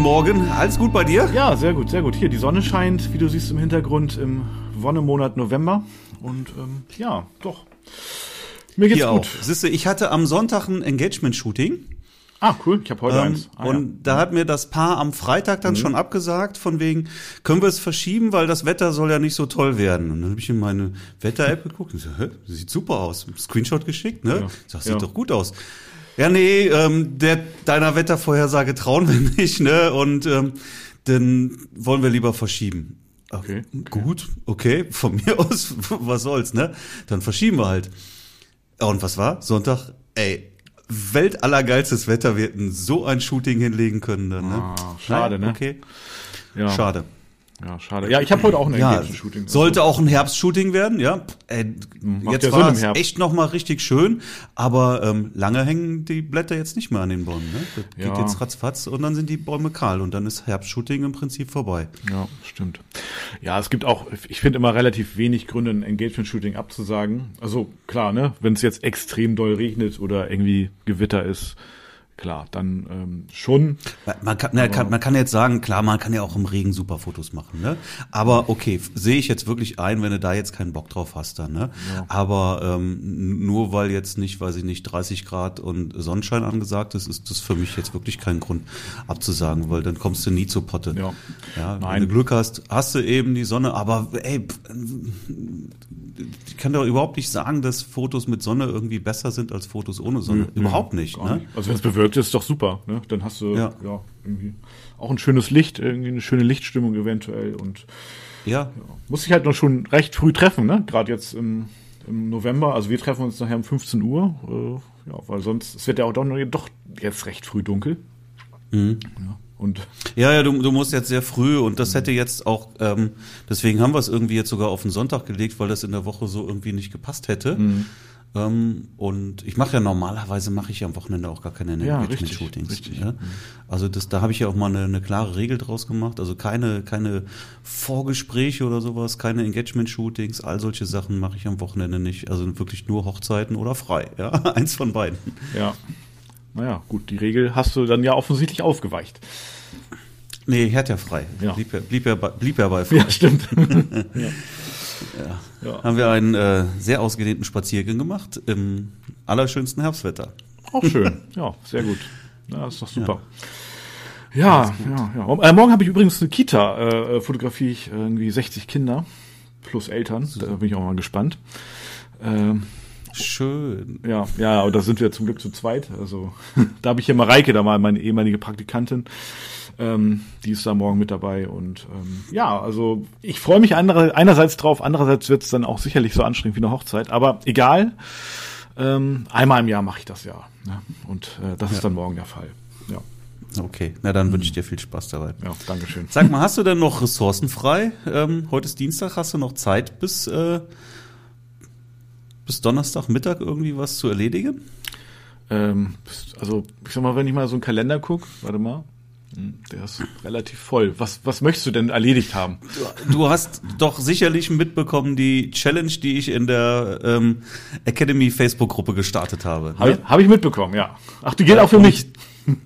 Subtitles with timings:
[0.00, 1.28] Morgen, alles gut bei dir?
[1.34, 2.14] Ja, sehr gut, sehr gut.
[2.14, 5.84] Hier, die Sonne scheint, wie du siehst im Hintergrund, im Wonnemonat November.
[6.22, 7.66] Und ähm, ja, doch.
[8.76, 9.20] Mir geht's Hier gut.
[9.20, 9.42] Auch.
[9.42, 11.84] Siehste, ich hatte am Sonntag ein Engagement-Shooting.
[12.40, 12.80] Ah, cool.
[12.82, 13.50] Ich habe heute ähm, eins.
[13.56, 13.98] Ah, und ja.
[14.02, 15.78] da hat mir das Paar am Freitag dann mhm.
[15.78, 17.10] schon abgesagt, von wegen,
[17.42, 20.10] können wir es verschieben, weil das Wetter soll ja nicht so toll werden.
[20.10, 23.26] Und dann habe ich in meine Wetter-App geguckt und so, hä, sieht super aus.
[23.36, 24.40] Screenshot geschickt, ne?
[24.40, 24.46] Ja.
[24.46, 24.98] Ich sag, sieht ja.
[24.98, 25.52] doch gut aus.
[26.20, 29.90] Ja, nee, ähm, der, deiner Wettervorhersage trauen wir nicht, ne?
[29.90, 30.52] Und ähm,
[31.04, 33.00] dann wollen wir lieber verschieben.
[33.30, 33.62] Okay.
[33.88, 36.74] Gut, okay, von mir aus, was soll's, ne?
[37.06, 37.90] Dann verschieben wir halt.
[38.80, 39.40] Und was war?
[39.40, 40.52] Sonntag, ey,
[40.88, 42.36] weltallergeilstes Wetter.
[42.36, 44.48] Wir hätten so ein Shooting hinlegen können dann.
[44.50, 44.56] Ne?
[44.56, 45.48] Ah, schade, Nein?
[45.48, 45.54] ne?
[45.54, 45.80] Okay.
[46.54, 46.68] Ja.
[46.68, 47.04] Schade.
[47.64, 48.10] Ja, schade.
[48.10, 49.46] Ja, ich habe heute auch ein ja, Shooting.
[49.46, 51.26] Sollte auch ein Herbstshooting werden, ja.
[51.46, 51.64] Äh,
[52.30, 54.22] jetzt ja war es echt noch mal richtig schön,
[54.54, 57.50] aber ähm, lange hängen die Blätter jetzt nicht mehr an den Bäumen.
[57.52, 57.60] Ne?
[57.76, 58.12] Das ja.
[58.12, 61.50] geht jetzt ratzfatz und dann sind die Bäume kahl und dann ist Herbstshooting im Prinzip
[61.50, 61.88] vorbei.
[62.10, 62.80] Ja, stimmt.
[63.42, 67.32] Ja, es gibt auch, ich finde immer relativ wenig Gründe, ein Engagement-Shooting abzusagen.
[67.40, 71.56] Also klar, ne, wenn es jetzt extrem doll regnet oder irgendwie Gewitter ist,
[72.20, 73.78] klar, dann ähm, schon.
[74.22, 76.72] Man kann, na, kann, man kann jetzt sagen, klar, man kann ja auch im Regen
[76.72, 77.76] super Fotos machen, ne?
[78.10, 81.38] Aber okay, sehe ich jetzt wirklich ein, wenn du da jetzt keinen Bock drauf hast,
[81.38, 81.70] dann, ne?
[81.94, 82.04] Ja.
[82.08, 87.08] Aber ähm, nur weil jetzt nicht, weiß ich nicht, 30 Grad und Sonnenschein angesagt ist,
[87.08, 88.62] ist das für mich jetzt wirklich kein Grund
[89.06, 90.94] abzusagen, weil dann kommst du nie zur Potte.
[90.96, 91.12] Ja.
[91.56, 91.94] ja Nein.
[91.94, 94.46] Wenn du Glück hast, hast du eben die Sonne, aber ey,
[96.46, 100.00] ich kann doch überhaupt nicht sagen, dass Fotos mit Sonne irgendwie besser sind als Fotos
[100.00, 100.48] ohne Sonne.
[100.54, 101.16] Nö, überhaupt nicht.
[101.22, 101.42] Ne?
[101.54, 102.80] Also wenn es bewölkt ist, ist doch super.
[102.86, 103.02] Ne?
[103.08, 103.72] Dann hast du ja.
[103.84, 104.00] ja.
[104.24, 104.54] irgendwie
[104.98, 107.86] auch ein schönes Licht, irgendwie eine schöne Lichtstimmung eventuell und
[108.46, 108.62] ja.
[108.62, 108.70] ja.
[109.08, 110.82] Muss ich halt noch schon recht früh treffen, ne?
[110.86, 111.66] Gerade jetzt im,
[112.06, 112.74] im November.
[112.74, 114.34] Also wir treffen uns nachher um 15 Uhr.
[114.48, 116.68] Äh, ja, weil sonst es wird ja auch doch, doch
[117.00, 117.96] jetzt recht früh dunkel.
[118.70, 119.00] Mhm.
[119.18, 119.38] Ja.
[119.58, 123.10] Und ja, ja, du, du musst jetzt sehr früh und das hätte jetzt auch, ähm,
[123.48, 126.06] deswegen haben wir es irgendwie jetzt sogar auf den Sonntag gelegt, weil das in der
[126.06, 127.56] Woche so irgendwie nicht gepasst hätte.
[127.56, 127.84] Mhm.
[128.32, 132.00] Ähm, und ich mache ja normalerweise mache ich ja am Wochenende auch gar keine ja,
[132.02, 132.80] Engagement-Shootings.
[132.92, 133.12] Ja?
[133.12, 133.18] Mhm.
[133.66, 136.20] Also das, da habe ich ja auch mal eine, eine klare Regel draus gemacht.
[136.20, 137.24] Also keine, keine
[137.64, 142.30] Vorgespräche oder sowas, keine Engagement-Shootings, all solche Sachen mache ich am Wochenende nicht.
[142.30, 144.08] Also wirklich nur Hochzeiten oder frei.
[144.16, 145.18] Ja, eins von beiden.
[145.56, 145.74] Ja.
[146.54, 149.20] Naja, gut, die Regel hast du dann ja offensichtlich aufgeweicht.
[150.46, 151.26] Nee, er hat ja frei.
[151.40, 151.52] Ja.
[151.52, 152.96] Blieb, blieb, bei, blieb er bei frei.
[152.98, 153.48] Ja, stimmt.
[154.14, 154.28] ja.
[155.18, 155.68] Ja.
[155.68, 155.82] ja.
[155.82, 158.92] Haben wir einen äh, sehr ausgedehnten Spaziergang gemacht im
[159.26, 160.32] allerschönsten Herbstwetter.
[160.72, 161.22] Auch schön.
[161.36, 161.98] ja, sehr gut.
[162.48, 163.20] Ja, ist doch super.
[164.34, 165.26] Ja, ja, ja.
[165.26, 165.48] ja.
[165.48, 169.04] Äh, morgen habe ich übrigens eine Kita, äh, äh fotografiere ich irgendwie 60 Kinder
[169.62, 170.28] plus Eltern.
[170.38, 171.38] Da bin ich auch mal gespannt.
[172.22, 172.64] Ähm,
[173.12, 174.00] Schön.
[174.06, 175.88] Ja, ja, und da sind wir zum Glück zu zweit.
[175.98, 176.32] Also
[176.82, 179.04] da habe ich hier Mareike, da mal meine ehemalige Praktikantin.
[179.80, 181.48] Ähm, die ist da morgen mit dabei.
[181.48, 185.78] Und ähm, ja, also ich freue mich andere, einerseits drauf, andererseits wird es dann auch
[185.78, 187.10] sicherlich so anstrengend wie eine Hochzeit.
[187.10, 187.92] Aber egal.
[188.76, 190.44] Ähm, einmal im Jahr mache ich das ja.
[190.66, 190.80] Ne?
[191.08, 191.76] Und äh, das ja.
[191.76, 192.50] ist dann morgen der Fall.
[192.88, 192.98] Ja.
[193.62, 195.34] Okay, na dann wünsche ich dir viel Spaß dabei.
[195.42, 196.06] Ja, Dankeschön.
[196.10, 197.92] Sag mal, hast du denn noch Ressourcen frei?
[198.06, 200.60] Ähm, heute ist Dienstag, hast du noch Zeit bis äh,
[202.46, 204.60] bis Donnerstagmittag irgendwie was zu erledigen?
[205.50, 205.94] Ähm,
[206.38, 208.84] also, ich sag mal, wenn ich mal so einen Kalender gucke, warte mal.
[209.36, 210.94] Hm, der ist relativ voll.
[210.98, 212.58] Was, was möchtest du denn erledigt haben?
[213.06, 217.42] Du, du hast doch sicherlich mitbekommen die Challenge, die ich in der ähm,
[217.84, 219.74] Academy Facebook-Gruppe gestartet habe.
[219.78, 219.98] Habe ne?
[220.02, 220.96] ich, hab ich mitbekommen, ja.
[221.22, 222.08] Ach, die gilt ja, auch für mich.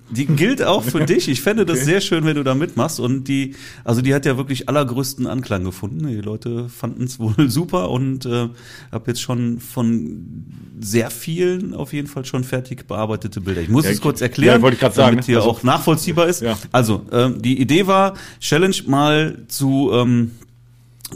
[0.09, 1.27] Die gilt auch für dich.
[1.27, 1.85] Ich fände das okay.
[1.85, 2.99] sehr schön, wenn du da mitmachst.
[2.99, 6.07] Und die, also die hat ja wirklich allergrößten Anklang gefunden.
[6.07, 8.49] Die Leute fanden es wohl super und äh,
[8.91, 10.45] habe jetzt schon von
[10.79, 13.61] sehr vielen auf jeden Fall schon fertig bearbeitete Bilder.
[13.61, 16.41] Ich muss ja, es kurz erklären, ja, ich sagen, damit hier also, auch nachvollziehbar ist.
[16.41, 16.57] Ja.
[16.71, 20.31] Also ähm, die Idee war, Challenge mal zu ähm,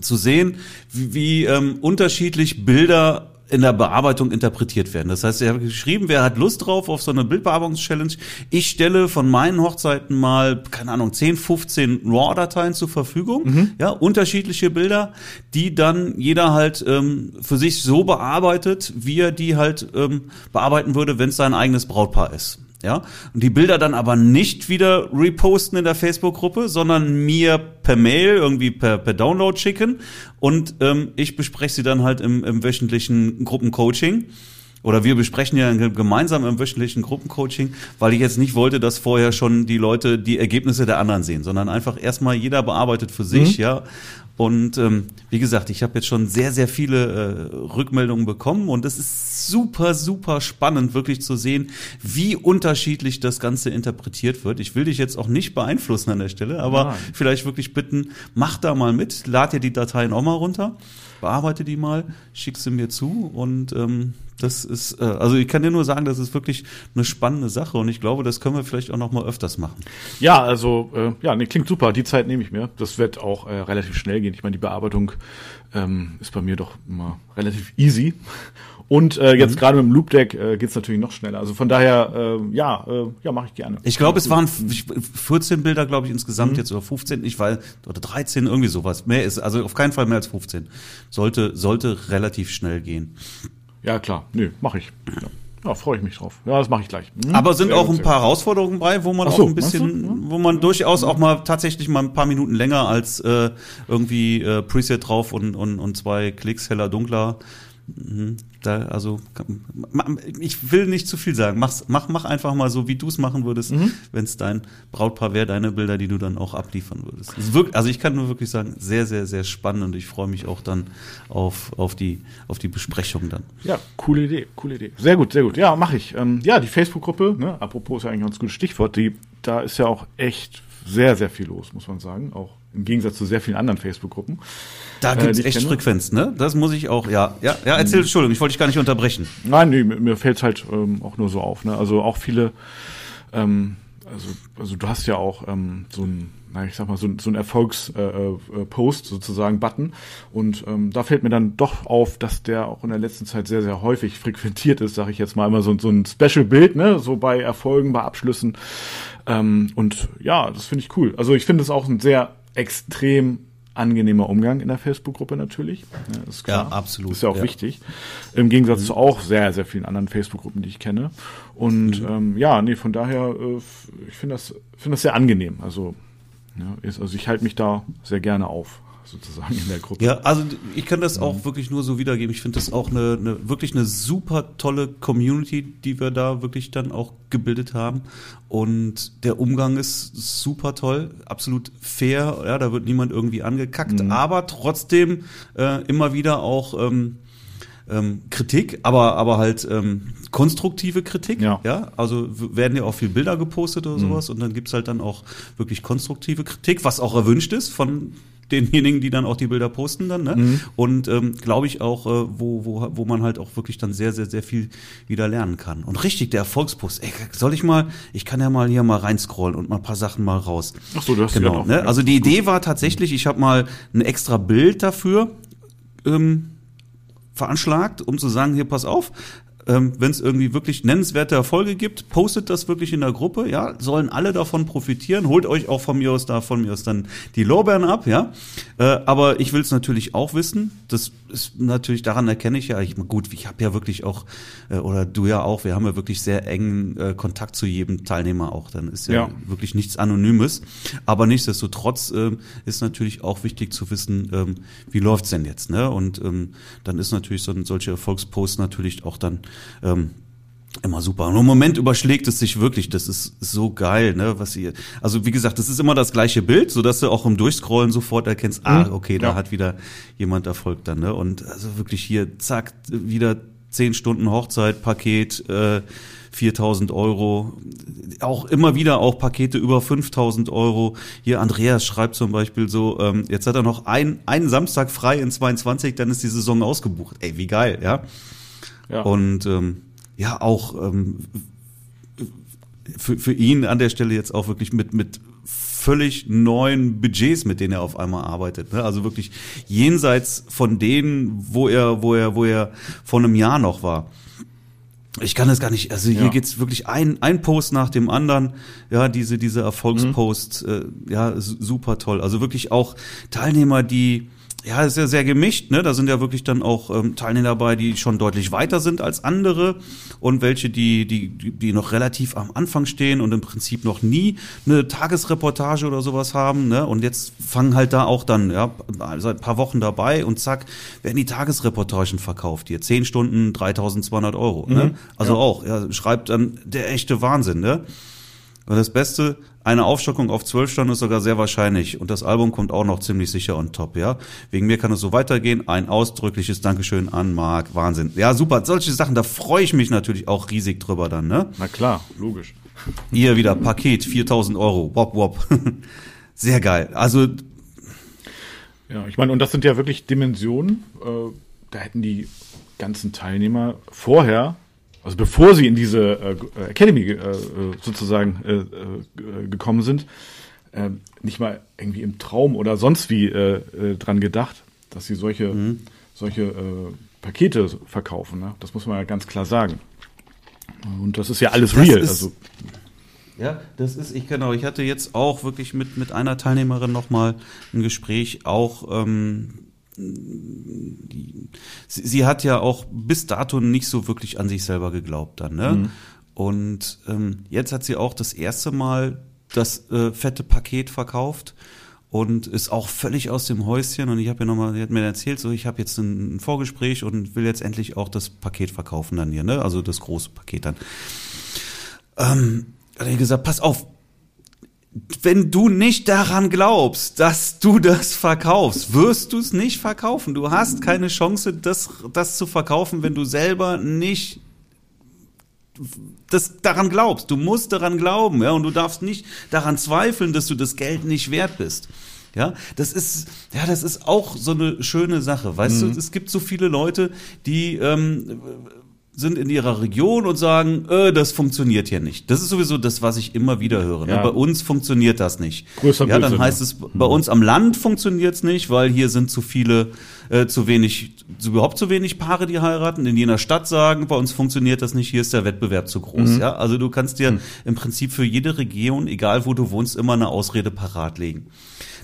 [0.02, 0.56] zu sehen,
[0.92, 5.10] wie, wie ähm, unterschiedlich Bilder in der Bearbeitung interpretiert werden.
[5.10, 8.14] Das heißt, ich habe geschrieben, wer hat Lust drauf auf so eine Bildbearbeitungschallenge?
[8.50, 13.72] Ich stelle von meinen Hochzeiten mal, keine Ahnung, 10, 15 RAW-Dateien zur Verfügung, mhm.
[13.80, 15.14] ja, unterschiedliche Bilder,
[15.54, 20.96] die dann jeder halt ähm, für sich so bearbeitet, wie er die halt ähm, bearbeiten
[20.96, 23.02] würde, wenn es sein eigenes Brautpaar ist ja,
[23.34, 28.36] und die Bilder dann aber nicht wieder reposten in der Facebook-Gruppe, sondern mir per Mail
[28.36, 30.00] irgendwie per, per Download schicken
[30.40, 34.26] und ähm, ich bespreche sie dann halt im, im wöchentlichen Gruppencoaching
[34.82, 39.32] oder wir besprechen ja gemeinsam im wöchentlichen Gruppencoaching, weil ich jetzt nicht wollte, dass vorher
[39.32, 43.58] schon die Leute die Ergebnisse der anderen sehen, sondern einfach erstmal jeder bearbeitet für sich,
[43.58, 43.64] mhm.
[43.64, 43.84] ja.
[44.40, 48.86] Und ähm, wie gesagt, ich habe jetzt schon sehr, sehr viele äh, Rückmeldungen bekommen und
[48.86, 51.72] es ist super, super spannend, wirklich zu sehen,
[52.02, 54.62] wie unterschiedlich das Ganze interpretiert wird.
[54.62, 56.98] Ich will dich jetzt auch nicht beeinflussen an der Stelle, aber Nein.
[57.12, 60.78] vielleicht wirklich bitten, mach da mal mit, lad dir die Dateien auch mal runter
[61.20, 65.64] bearbeite die mal, schick sie mir zu und ähm, das ist, äh, also ich kann
[65.64, 66.64] dir nur sagen, das ist wirklich
[66.96, 69.78] eine spannende Sache und ich glaube, das können wir vielleicht auch noch mal öfters machen.
[70.20, 71.94] Ja, also äh, ja, nee, klingt super.
[71.94, 72.70] Die Zeit nehme ich mir.
[72.78, 74.34] Das wird auch äh, relativ schnell gehen.
[74.34, 75.12] Ich meine, die Bearbeitung
[75.74, 78.14] ähm, ist bei mir doch immer relativ easy
[78.90, 79.60] und äh, jetzt mhm.
[79.60, 81.40] gerade mit dem Loop Deck äh, geht natürlich noch schneller.
[81.40, 83.78] Also von daher, äh, ja, äh, ja, mache ich gerne.
[83.84, 86.58] Ich glaube, es waren 14 Bilder, glaube ich, insgesamt mhm.
[86.58, 89.06] jetzt oder 15, ich weiß, oder 13, irgendwie sowas.
[89.06, 90.70] Mehr ist, also auf keinen Fall mehr als 15.
[91.12, 93.16] Sollte, sollte relativ schnell gehen.
[93.84, 94.26] Ja, klar.
[94.34, 94.92] Nö, mache ich.
[95.22, 95.28] Ja.
[95.66, 96.36] Ja, freue ich mich drauf.
[96.46, 97.12] Ja, das mache ich gleich.
[97.26, 97.36] Hm?
[97.36, 100.38] Aber sind sehr auch ein paar Herausforderungen bei, wo man so, auch ein bisschen, wo
[100.38, 103.50] man durchaus auch mal tatsächlich mal ein paar Minuten länger als äh,
[103.88, 107.40] irgendwie äh, Preset drauf und, und, und zwei Klicks heller, dunkler.
[108.62, 109.20] Da, also
[110.40, 111.60] ich will nicht zu viel sagen.
[111.60, 113.92] Mach's, mach, mach einfach mal so, wie du es machen würdest, mhm.
[114.12, 117.54] wenn es dein Brautpaar wäre, deine Bilder, die du dann auch abliefern würdest.
[117.54, 120.46] Wirklich, also ich kann nur wirklich sagen, sehr, sehr, sehr spannend und ich freue mich
[120.46, 120.88] auch dann
[121.30, 123.44] auf, auf, die, auf die Besprechung dann.
[123.64, 124.92] Ja, coole Idee, coole Idee.
[124.98, 125.58] Sehr gut, sehr gut.
[125.58, 126.16] Ja, mache ich.
[126.16, 129.62] Ähm, ja, die Facebook-Gruppe, ne, apropos ist ja eigentlich ein ganz gutes Stichwort, die, da
[129.62, 132.34] ist ja auch echt sehr, sehr viel los, muss man sagen.
[132.34, 134.40] Auch im Gegensatz zu sehr vielen anderen Facebook-Gruppen.
[135.02, 136.34] Da gibt es äh, echt Frequenz, ne?
[136.38, 137.36] Das muss ich auch, ja.
[137.42, 139.28] Ja, ja erzähl, Entschuldigung, ich wollte dich gar nicht unterbrechen.
[139.44, 141.78] Nein, nee, mir fällt halt ähm, auch nur so auf, ne?
[141.78, 142.52] Also auch viele,
[143.34, 143.78] ähm,
[144.12, 147.30] also, also du hast ja auch ähm, so ein na, ich sag mal, so, so
[147.30, 149.94] ein Erfolgspost äh, äh, sozusagen, Button.
[150.32, 153.48] Und ähm, da fällt mir dann doch auf, dass der auch in der letzten Zeit
[153.48, 157.00] sehr, sehr häufig frequentiert ist, sage ich jetzt mal immer so, so ein Special-Bild, ne,
[157.00, 158.58] so bei Erfolgen, bei Abschlüssen.
[159.28, 161.14] Ähm, und ja, das finde ich cool.
[161.18, 163.40] Also ich finde es auch ein sehr extrem
[163.80, 165.82] angenehmer Umgang in der Facebook-Gruppe natürlich.
[165.82, 166.70] Ja, ist klar.
[166.70, 167.14] ja, absolut.
[167.14, 167.44] Ist ja auch ja.
[167.44, 167.80] wichtig.
[168.34, 168.86] Im Gegensatz mhm.
[168.86, 171.12] zu auch sehr, sehr vielen anderen Facebook-Gruppen, die ich kenne.
[171.56, 172.08] Und mhm.
[172.08, 173.58] ähm, ja, nee, von daher, äh,
[174.08, 175.58] ich finde das, finde das sehr angenehm.
[175.62, 175.96] Also,
[176.58, 180.04] ja, ist, also ich halte mich da sehr gerne auf sozusagen in der Gruppe.
[180.04, 180.44] Ja, also
[180.76, 182.34] ich kann das auch wirklich nur so wiedergeben.
[182.34, 186.72] Ich finde das auch eine, eine wirklich eine super tolle Community, die wir da wirklich
[186.72, 188.02] dann auch gebildet haben.
[188.48, 192.42] Und der Umgang ist super toll, absolut fair.
[192.46, 194.12] Ja, da wird niemand irgendwie angekackt, mhm.
[194.12, 195.26] aber trotzdem
[195.58, 197.18] äh, immer wieder auch ähm,
[197.90, 201.42] ähm, Kritik, aber aber halt ähm, konstruktive Kritik.
[201.42, 201.60] Ja.
[201.64, 201.92] ja.
[201.98, 204.10] Also werden ja auch viel Bilder gepostet oder mhm.
[204.10, 205.24] sowas und dann gibt's halt dann auch
[205.58, 208.14] wirklich konstruktive Kritik, was auch erwünscht ist von
[208.52, 210.24] denjenigen, die dann auch die Bilder posten dann.
[210.24, 210.36] Ne?
[210.36, 210.60] Mhm.
[210.76, 214.14] Und ähm, glaube ich auch, äh, wo, wo, wo man halt auch wirklich dann sehr,
[214.14, 214.70] sehr, sehr viel
[215.08, 215.84] wieder lernen kann.
[215.84, 219.56] Und richtig, der Erfolgspost, ey, soll ich mal, ich kann ja mal hier mal reinscrollen
[219.56, 220.74] und mal ein paar Sachen mal raus.
[220.96, 221.88] Ach so, du hast genau, ja ne?
[221.88, 225.32] Also die Idee war tatsächlich, ich habe mal ein extra Bild dafür
[226.06, 226.52] ähm,
[227.34, 229.12] veranschlagt, um zu sagen, hier pass auf,
[229.68, 233.76] ähm, wenn es irgendwie wirklich nennenswerte Erfolge gibt, postet das wirklich in der Gruppe, ja,
[233.80, 237.08] sollen alle davon profitieren, holt euch auch von mir aus da, von mir aus dann
[237.36, 238.32] die Lorbeeren ab, ja.
[238.78, 240.72] Äh, aber ich will es natürlich auch wissen.
[240.88, 244.26] Das ist natürlich, daran erkenne ich ja, ich, gut, ich habe ja wirklich auch,
[244.70, 248.06] äh, oder du ja auch, wir haben ja wirklich sehr engen äh, Kontakt zu jedem
[248.06, 248.72] Teilnehmer auch.
[248.72, 249.30] Dann ist ja, ja.
[249.46, 250.62] wirklich nichts Anonymes.
[251.06, 252.32] Aber nichtsdestotrotz äh,
[252.66, 254.56] ist natürlich auch wichtig zu wissen, ähm,
[254.90, 255.90] wie läuft's denn jetzt, ne?
[255.90, 256.54] Und ähm,
[256.84, 259.40] dann ist natürlich so ein solche Erfolgsposts natürlich auch dann
[259.84, 260.12] ähm,
[260.84, 261.28] immer super.
[261.28, 262.90] Und im Moment überschlägt es sich wirklich.
[262.90, 264.40] Das ist so geil, ne?
[264.40, 267.26] Was ihr, also wie gesagt, das ist immer das gleiche Bild, so dass du auch
[267.26, 268.94] im Durchscrollen sofort erkennst, ah, mhm.
[268.94, 269.36] okay, da ja.
[269.36, 269.76] hat wieder
[270.18, 271.14] jemand Erfolg dann, ne?
[271.14, 273.38] Und also wirklich hier, zack, wieder
[273.70, 275.82] zehn Stunden Hochzeit, Paket, äh,
[276.32, 277.54] 4000 Euro,
[278.20, 280.96] auch immer wieder auch Pakete über 5000 Euro.
[281.24, 285.20] Hier Andreas schreibt zum Beispiel so, ähm, jetzt hat er noch ein, einen Samstag frei
[285.20, 287.18] in 22, dann ist die Saison ausgebucht.
[287.20, 288.04] Ey, wie geil, ja.
[288.90, 289.02] Ja.
[289.02, 289.84] Und ähm,
[290.18, 291.18] ja, auch ähm,
[292.98, 297.60] für, für ihn an der Stelle jetzt auch wirklich mit, mit völlig neuen Budgets, mit
[297.60, 298.74] denen er auf einmal arbeitet.
[298.74, 298.84] Ne?
[298.84, 299.32] Also wirklich
[299.68, 302.72] jenseits von denen, wo er, wo er, wo er
[303.04, 304.08] vor einem Jahr noch war.
[305.22, 306.28] Ich kann das gar nicht, also hier ja.
[306.30, 308.54] geht's wirklich ein, ein Post nach dem anderen,
[308.90, 310.92] ja, diese, diese Erfolgspost, mhm.
[311.08, 312.22] äh, ja, super toll.
[312.22, 312.96] Also wirklich auch
[313.32, 314.30] Teilnehmer, die,
[314.66, 315.84] ja, ist ja sehr gemischt, ne?
[315.84, 319.24] Da sind ja wirklich dann auch ähm, Teilnehmer dabei, die schon deutlich weiter sind als
[319.24, 319.78] andere
[320.20, 324.36] und welche, die, die, die noch relativ am Anfang stehen und im Prinzip noch nie
[324.66, 326.86] eine Tagesreportage oder sowas haben, ne?
[326.86, 328.72] Und jetzt fangen halt da auch dann, ja,
[329.18, 330.66] seit ein paar Wochen dabei und zack,
[331.04, 332.82] werden die Tagesreportagen verkauft hier.
[332.82, 334.86] Zehn Stunden, 3200 Euro, ne?
[334.86, 335.40] Mhm, also ja.
[335.40, 337.86] auch, ja, schreibt dann der echte Wahnsinn, ne?
[338.70, 342.00] Und das Beste, eine Aufstockung auf zwölf Stunden ist sogar sehr wahrscheinlich.
[342.00, 344.20] Und das Album kommt auch noch ziemlich sicher on top, ja.
[344.52, 345.68] Wegen mir kann es so weitergehen.
[345.68, 347.74] Ein ausdrückliches Dankeschön an Marc.
[347.74, 348.12] Wahnsinn.
[348.16, 348.64] Ja, super.
[348.64, 351.48] Solche Sachen, da freue ich mich natürlich auch riesig drüber dann, ne?
[351.58, 352.54] Na klar, logisch.
[353.12, 354.92] Hier wieder Paket, 4000 Euro.
[354.94, 355.48] Wop, wop.
[356.36, 356.92] Sehr geil.
[356.94, 357.26] Also.
[358.88, 360.84] Ja, ich meine, und das sind ja wirklich Dimensionen.
[361.04, 361.34] Äh,
[361.72, 362.28] da hätten die
[362.78, 364.58] ganzen Teilnehmer vorher
[365.04, 367.38] also bevor sie in diese äh, Academy äh, äh
[367.82, 370.06] sozusagen äh, äh, gekommen sind,
[370.72, 370.90] äh,
[371.22, 375.54] nicht mal irgendwie im Traum oder sonst wie äh, äh, dran gedacht, dass sie solche,
[375.54, 375.82] mhm.
[376.14, 378.40] solche äh, Pakete verkaufen.
[378.40, 378.56] Ne?
[378.60, 379.80] Das muss man ja ganz klar sagen.
[381.02, 382.00] Und das ist ja alles das real.
[382.00, 382.32] Ist, also
[383.38, 387.36] ja, das ist, ich genau, ich hatte jetzt auch wirklich mit, mit einer Teilnehmerin nochmal
[387.74, 389.69] ein Gespräch, auch ähm,
[391.88, 395.56] sie, sie, hat ja auch bis dato nicht so wirklich an sich selber geglaubt dann,
[395.56, 395.72] ne?
[395.72, 395.90] Mhm.
[396.34, 401.54] Und ähm, jetzt hat sie auch das erste Mal das äh, fette Paket verkauft
[402.10, 404.10] und ist auch völlig aus dem Häuschen.
[404.10, 407.04] Und ich habe ja nochmal, sie hat mir erzählt, so ich habe jetzt ein Vorgespräch
[407.04, 409.62] und will jetzt endlich auch das Paket verkaufen dann hier, ne?
[409.62, 410.76] Also das große Paket dann.
[412.18, 413.86] Ähm, hat er gesagt, pass auf,
[415.22, 420.34] wenn du nicht daran glaubst, dass du das verkaufst, wirst du es nicht verkaufen.
[420.34, 424.42] Du hast keine Chance, das, das zu verkaufen, wenn du selber nicht
[426.30, 427.32] das daran glaubst.
[427.32, 431.06] Du musst daran glauben, ja, und du darfst nicht daran zweifeln, dass du das Geld
[431.06, 431.88] nicht wert bist.
[432.36, 435.58] Ja, das ist, ja, das ist auch so eine schöne Sache.
[435.58, 435.94] Weißt mhm.
[435.94, 437.12] du, es gibt so viele Leute,
[437.46, 438.42] die ähm,
[439.20, 442.32] sind in ihrer Region und sagen, äh, das funktioniert hier nicht.
[442.32, 444.06] Das ist sowieso das, was ich immer wieder höre.
[444.06, 444.14] Ne?
[444.14, 444.24] Ja.
[444.24, 445.68] Bei uns funktioniert das nicht.
[445.78, 449.30] Größer ja, dann heißt es, bei uns am Land funktioniert es nicht, weil hier sind
[449.30, 449.90] zu viele,
[450.30, 453.06] äh, zu wenig, zu, überhaupt zu wenig Paare, die heiraten.
[453.06, 456.30] In jener Stadt sagen, bei uns funktioniert das nicht, hier ist der Wettbewerb zu groß.
[456.30, 456.40] Mhm.
[456.40, 457.40] Ja, also du kannst dir mhm.
[457.66, 461.48] im Prinzip für jede Region, egal wo du wohnst, immer eine Ausrede parat legen.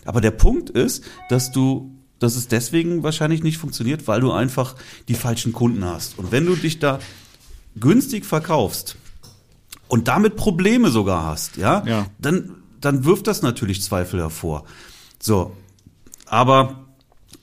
[0.03, 4.75] Aber der Punkt ist, dass du dass es deswegen wahrscheinlich nicht funktioniert, weil du einfach
[5.07, 6.17] die falschen Kunden hast.
[6.17, 6.99] Und wenn du dich da
[7.79, 8.95] günstig verkaufst
[9.87, 12.07] und damit Probleme sogar hast, ja, ja.
[12.19, 12.55] dann
[12.85, 14.65] dann wirft das natürlich Zweifel hervor.
[15.19, 15.55] So,
[16.27, 16.85] aber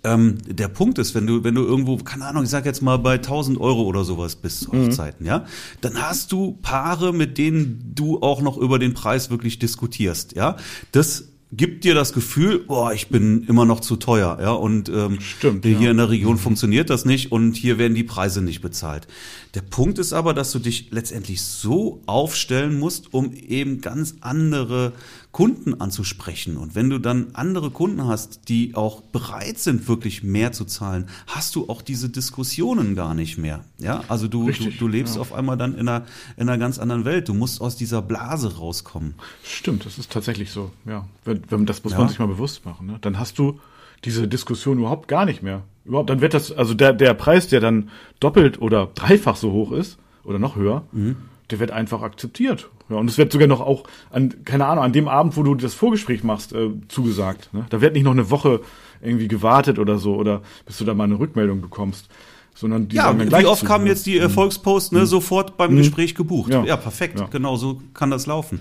[0.04, 2.98] ähm, der Punkt ist, wenn du, wenn du irgendwo, keine Ahnung, ich sag jetzt mal
[2.98, 4.86] bei 1000 Euro oder sowas bist, mhm.
[4.86, 5.28] Hochzeiten, mhm.
[5.28, 5.46] ja,
[5.80, 10.56] dann hast du Paare, mit denen du auch noch über den Preis wirklich diskutierst, ja.
[10.92, 15.20] Das gibt dir das Gefühl, boah, ich bin immer noch zu teuer, ja, und ähm,
[15.20, 15.90] Stimmt, hier ja.
[15.90, 19.06] in der Region funktioniert das nicht und hier werden die Preise nicht bezahlt.
[19.54, 24.92] Der Punkt ist aber, dass du dich letztendlich so aufstellen musst, um eben ganz andere
[25.32, 26.58] Kunden anzusprechen.
[26.58, 31.08] Und wenn du dann andere Kunden hast, die auch bereit sind, wirklich mehr zu zahlen,
[31.26, 33.64] hast du auch diese Diskussionen gar nicht mehr.
[33.78, 35.22] Ja, also du, Richtig, du, du, lebst ja.
[35.22, 36.04] auf einmal dann in einer,
[36.36, 37.28] in einer ganz anderen Welt.
[37.28, 39.14] Du musst aus dieser Blase rauskommen.
[39.42, 40.70] Stimmt, das ist tatsächlich so.
[40.84, 41.98] Ja, wenn, wenn das muss ja.
[41.98, 42.86] man sich mal bewusst machen.
[42.86, 42.98] Ne?
[43.00, 43.58] Dann hast du
[44.04, 45.62] diese Diskussion überhaupt gar nicht mehr.
[45.86, 47.88] Überhaupt, dann wird das, also der, der Preis, der dann
[48.20, 51.16] doppelt oder dreifach so hoch ist, oder noch höher, mhm.
[51.52, 52.68] Der wird einfach akzeptiert.
[52.88, 55.54] Ja, und es wird sogar noch auch an, keine Ahnung, an dem Abend, wo du
[55.54, 57.50] das Vorgespräch machst, äh, zugesagt.
[57.52, 57.66] Ne?
[57.70, 58.60] Da wird nicht noch eine Woche
[59.00, 62.08] irgendwie gewartet oder so, oder bis du da mal eine Rückmeldung bekommst
[62.54, 65.06] sondern die ja, wie oft kamen jetzt die Erfolgsposts ne, mhm.
[65.06, 65.78] sofort beim mhm.
[65.78, 66.52] Gespräch gebucht?
[66.52, 67.26] Ja, ja perfekt, ja.
[67.26, 68.60] genau so kann das laufen.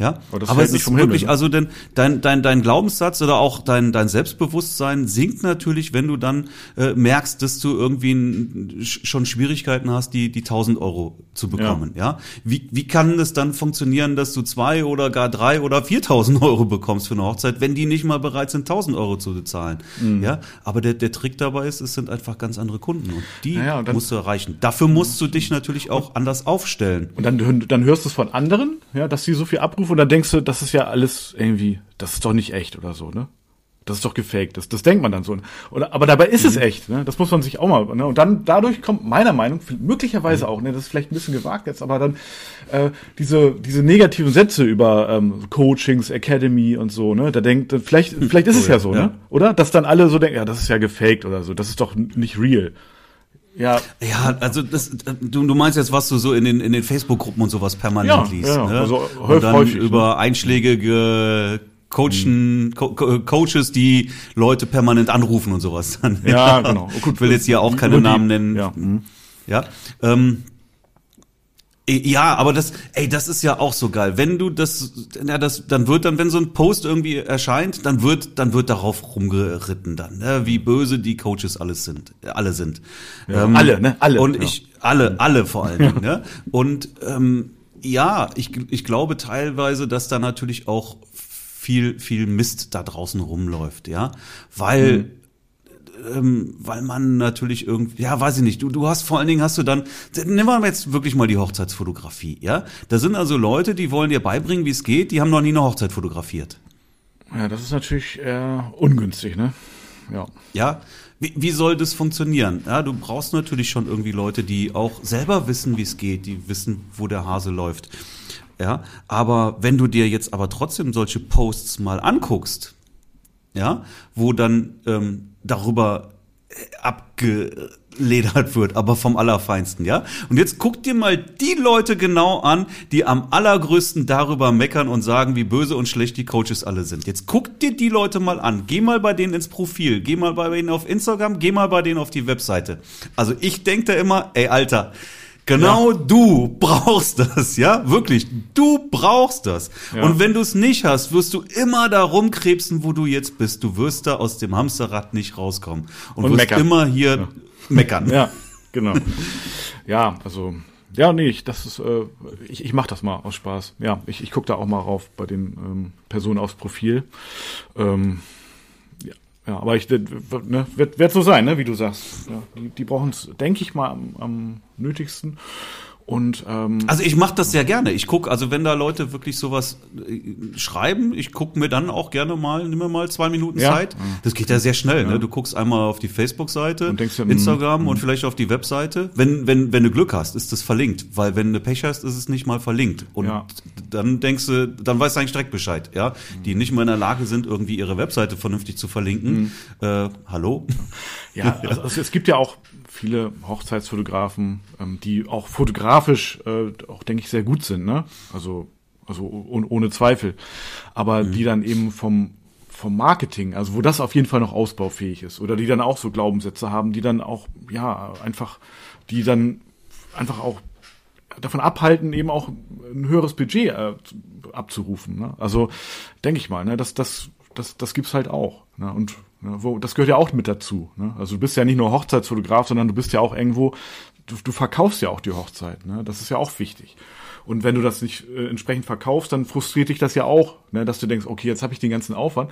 [0.00, 1.28] Ja, aber, aber es ist wirklich, Himmel, ne?
[1.28, 6.16] also denn dein, dein, dein Glaubenssatz oder auch dein, dein Selbstbewusstsein sinkt natürlich, wenn du
[6.16, 11.50] dann äh, merkst, dass du irgendwie ein, schon Schwierigkeiten hast, die, die 1000 Euro zu
[11.50, 11.92] bekommen.
[11.94, 12.12] Ja.
[12.12, 16.40] ja, Wie, wie kann es dann funktionieren, dass du zwei oder gar drei oder 4000
[16.42, 19.78] Euro bekommst für eine Hochzeit, wenn die nicht mal bereit sind, 1000 Euro zu bezahlen?
[20.00, 20.22] Mhm.
[20.22, 23.10] Ja, aber der, der Trick dabei ist, es sind einfach ganz andere Kunden.
[23.10, 24.56] Und die naja, dann, musst du erreichen.
[24.60, 27.10] Dafür musst du dich natürlich auch anders aufstellen.
[27.16, 29.96] Und dann, dann hörst du es von anderen, ja, dass sie so viel abrufen und
[29.96, 33.10] dann denkst du, das ist ja alles irgendwie, das ist doch nicht echt oder so,
[33.10, 33.28] ne?
[33.86, 34.56] Das ist doch gefaked.
[34.56, 35.36] Das, das denkt man dann so.
[35.70, 36.50] Oder, aber dabei ist mhm.
[36.50, 36.88] es echt.
[36.88, 37.02] Ne?
[37.04, 37.84] Das muss man sich auch mal.
[37.96, 38.06] Ne?
[38.06, 40.50] Und dann dadurch kommt meiner Meinung möglicherweise mhm.
[40.50, 40.60] auch.
[40.60, 42.16] Ne, das ist vielleicht ein bisschen gewagt jetzt, aber dann
[42.70, 47.14] äh, diese diese negativen Sätze über ähm, Coachings, Academy und so.
[47.14, 49.06] Ne, da denkt vielleicht vielleicht ist oh, es ja, ja so, ja.
[49.06, 49.14] ne?
[49.30, 51.54] Oder dass dann alle so denken, ja, das ist ja gefaked oder so.
[51.54, 52.72] Das ist doch nicht real.
[53.56, 53.80] Ja.
[54.00, 54.90] Ja, also das,
[55.20, 58.26] du, du meinst jetzt, was du so in den, in den Facebook-Gruppen und sowas permanent
[58.26, 58.48] ja, liest.
[58.48, 58.80] Ja, ne?
[58.80, 60.16] also und dann häufig, über ne?
[60.16, 62.74] einschlägige Coachen, mhm.
[62.74, 65.98] Co Coaches, die Leute permanent anrufen und sowas.
[66.00, 66.88] Dann, ja, genau.
[66.96, 68.56] Oh, gut, ich will jetzt hier auch keine Namen nennen.
[68.56, 68.72] Ja.
[68.74, 69.02] Mhm.
[69.46, 69.64] ja
[70.02, 70.44] ähm,
[71.90, 74.16] ja, aber das, ey, das ist ja auch so geil.
[74.16, 74.92] Wenn du das,
[75.26, 78.70] ja, das, dann wird dann, wenn so ein Post irgendwie erscheint, dann wird, dann wird
[78.70, 80.42] darauf rumgeritten dann, ne?
[80.44, 82.80] wie böse die Coaches alles sind, alle sind.
[83.28, 83.96] Ja, ähm, alle, ne?
[84.00, 84.20] Alle.
[84.20, 84.42] Und ja.
[84.42, 86.22] ich, alle, alle vor allen Dingen, ne?
[86.50, 87.50] Und ähm,
[87.82, 93.88] ja, ich, ich glaube teilweise, dass da natürlich auch viel, viel Mist da draußen rumläuft,
[93.88, 94.12] ja,
[94.54, 95.19] weil mhm
[96.14, 99.42] ähm, weil man natürlich irgendwie, ja, weiß ich nicht, du, du hast vor allen Dingen
[99.42, 99.84] hast du dann,
[100.24, 102.64] nehmen wir jetzt wirklich mal die Hochzeitsfotografie, ja?
[102.88, 105.50] Da sind also Leute, die wollen dir beibringen, wie es geht, die haben noch nie
[105.50, 106.58] eine Hochzeit fotografiert.
[107.34, 109.52] Ja, das ist natürlich eher ungünstig, ne?
[110.12, 110.26] Ja.
[110.52, 110.80] Ja,
[111.20, 112.62] wie, wie soll das funktionieren?
[112.66, 116.48] Ja, du brauchst natürlich schon irgendwie Leute, die auch selber wissen, wie es geht, die
[116.48, 117.90] wissen, wo der Hase läuft.
[118.58, 122.74] Ja, aber wenn du dir jetzt aber trotzdem solche Posts mal anguckst,
[123.54, 126.10] ja, wo dann ähm, darüber
[126.48, 130.04] äh, abgeledert wird, aber vom Allerfeinsten, ja?
[130.28, 135.02] Und jetzt guck dir mal die Leute genau an, die am allergrößten darüber meckern und
[135.02, 137.06] sagen, wie böse und schlecht die Coaches alle sind.
[137.06, 138.64] Jetzt guck dir die Leute mal an.
[138.66, 141.82] Geh mal bei denen ins Profil, geh mal bei denen auf Instagram, geh mal bei
[141.82, 142.78] denen auf die Webseite.
[143.16, 144.92] Also ich denke da immer, ey Alter,
[145.50, 145.96] Genau ja.
[145.96, 148.28] du brauchst das, ja, wirklich.
[148.54, 149.70] Du brauchst das.
[149.92, 150.02] Ja.
[150.04, 153.64] Und wenn du es nicht hast, wirst du immer da rumkrebsen, wo du jetzt bist.
[153.64, 156.60] Du wirst da aus dem Hamsterrad nicht rauskommen und, und wirst meckern.
[156.60, 157.28] immer hier ja.
[157.68, 158.08] meckern.
[158.08, 158.30] Ja,
[158.70, 158.94] genau.
[159.86, 160.54] ja, also
[160.92, 162.04] ja, nee, ich, das ist, äh,
[162.48, 163.74] ich, ich mache das mal aus Spaß.
[163.80, 167.04] Ja, ich, ich gucke da auch mal rauf bei den ähm, Personen aufs Profil.
[167.76, 168.20] Ähm,
[169.50, 172.30] ja, aber ich ne, wird, wird so sein, ne, wie du sagst.
[172.30, 175.38] Ja, die, die brauchen es, denke ich mal, am, am nötigsten.
[176.10, 177.92] Und ähm, also ich mache das sehr gerne.
[177.92, 182.10] Ich guck, also wenn da Leute wirklich sowas äh, schreiben, ich guck mir dann auch
[182.10, 183.70] gerne mal, nimm mir mal zwei Minuten ja.
[183.70, 183.94] Zeit.
[184.24, 185.04] Das geht ja sehr schnell.
[185.04, 185.10] Ne?
[185.10, 185.14] Ja.
[185.14, 185.20] Ne?
[185.20, 186.96] Du guckst einmal auf die Facebook-Seite,
[187.28, 189.10] Instagram und vielleicht auf die Webseite.
[189.14, 192.16] Wenn wenn wenn du Glück hast, ist das verlinkt, weil wenn du Pech hast, ist
[192.16, 193.06] es nicht mal verlinkt.
[193.14, 193.46] Und ja.
[193.88, 196.14] dann denkst du, dann weißt du eigentlich direkt Bescheid, ja,
[196.44, 199.52] die nicht mal in der Lage sind, irgendwie ihre Webseite vernünftig zu verlinken.
[199.80, 199.86] Mhm.
[199.86, 200.66] Äh, hallo.
[201.36, 202.56] Ja, also, also es gibt ja auch
[203.00, 208.04] viele Hochzeitsfotografen, ähm, die auch fotografisch äh, auch, denke ich, sehr gut sind, ne?
[208.32, 208.68] Also,
[209.06, 210.34] also oh, ohne Zweifel.
[210.92, 211.32] Aber mhm.
[211.32, 212.32] die dann eben vom,
[212.68, 215.96] vom Marketing, also wo das auf jeden Fall noch ausbaufähig ist, oder die dann auch
[215.96, 218.58] so Glaubenssätze haben, die dann auch, ja, einfach,
[219.08, 219.62] die dann
[220.14, 220.60] einfach auch
[221.40, 223.94] davon abhalten, eben auch ein höheres Budget äh,
[224.52, 225.18] abzurufen.
[225.18, 225.34] Ne?
[225.38, 225.70] Also
[226.22, 228.64] denke ich mal, ne, das, das, das, das gibt's halt auch.
[228.76, 228.92] Ne?
[228.92, 230.90] Und das gehört ja auch mit dazu.
[230.96, 231.14] Ne?
[231.18, 233.74] Also du bist ja nicht nur Hochzeitsfotograf, sondern du bist ja auch irgendwo,
[234.26, 235.86] du, du verkaufst ja auch die Hochzeit.
[235.86, 236.04] Ne?
[236.04, 236.96] Das ist ja auch wichtig.
[237.46, 240.84] Und wenn du das nicht äh, entsprechend verkaufst, dann frustriert dich das ja auch, ne?
[240.84, 242.50] dass du denkst, okay, jetzt habe ich den ganzen Aufwand.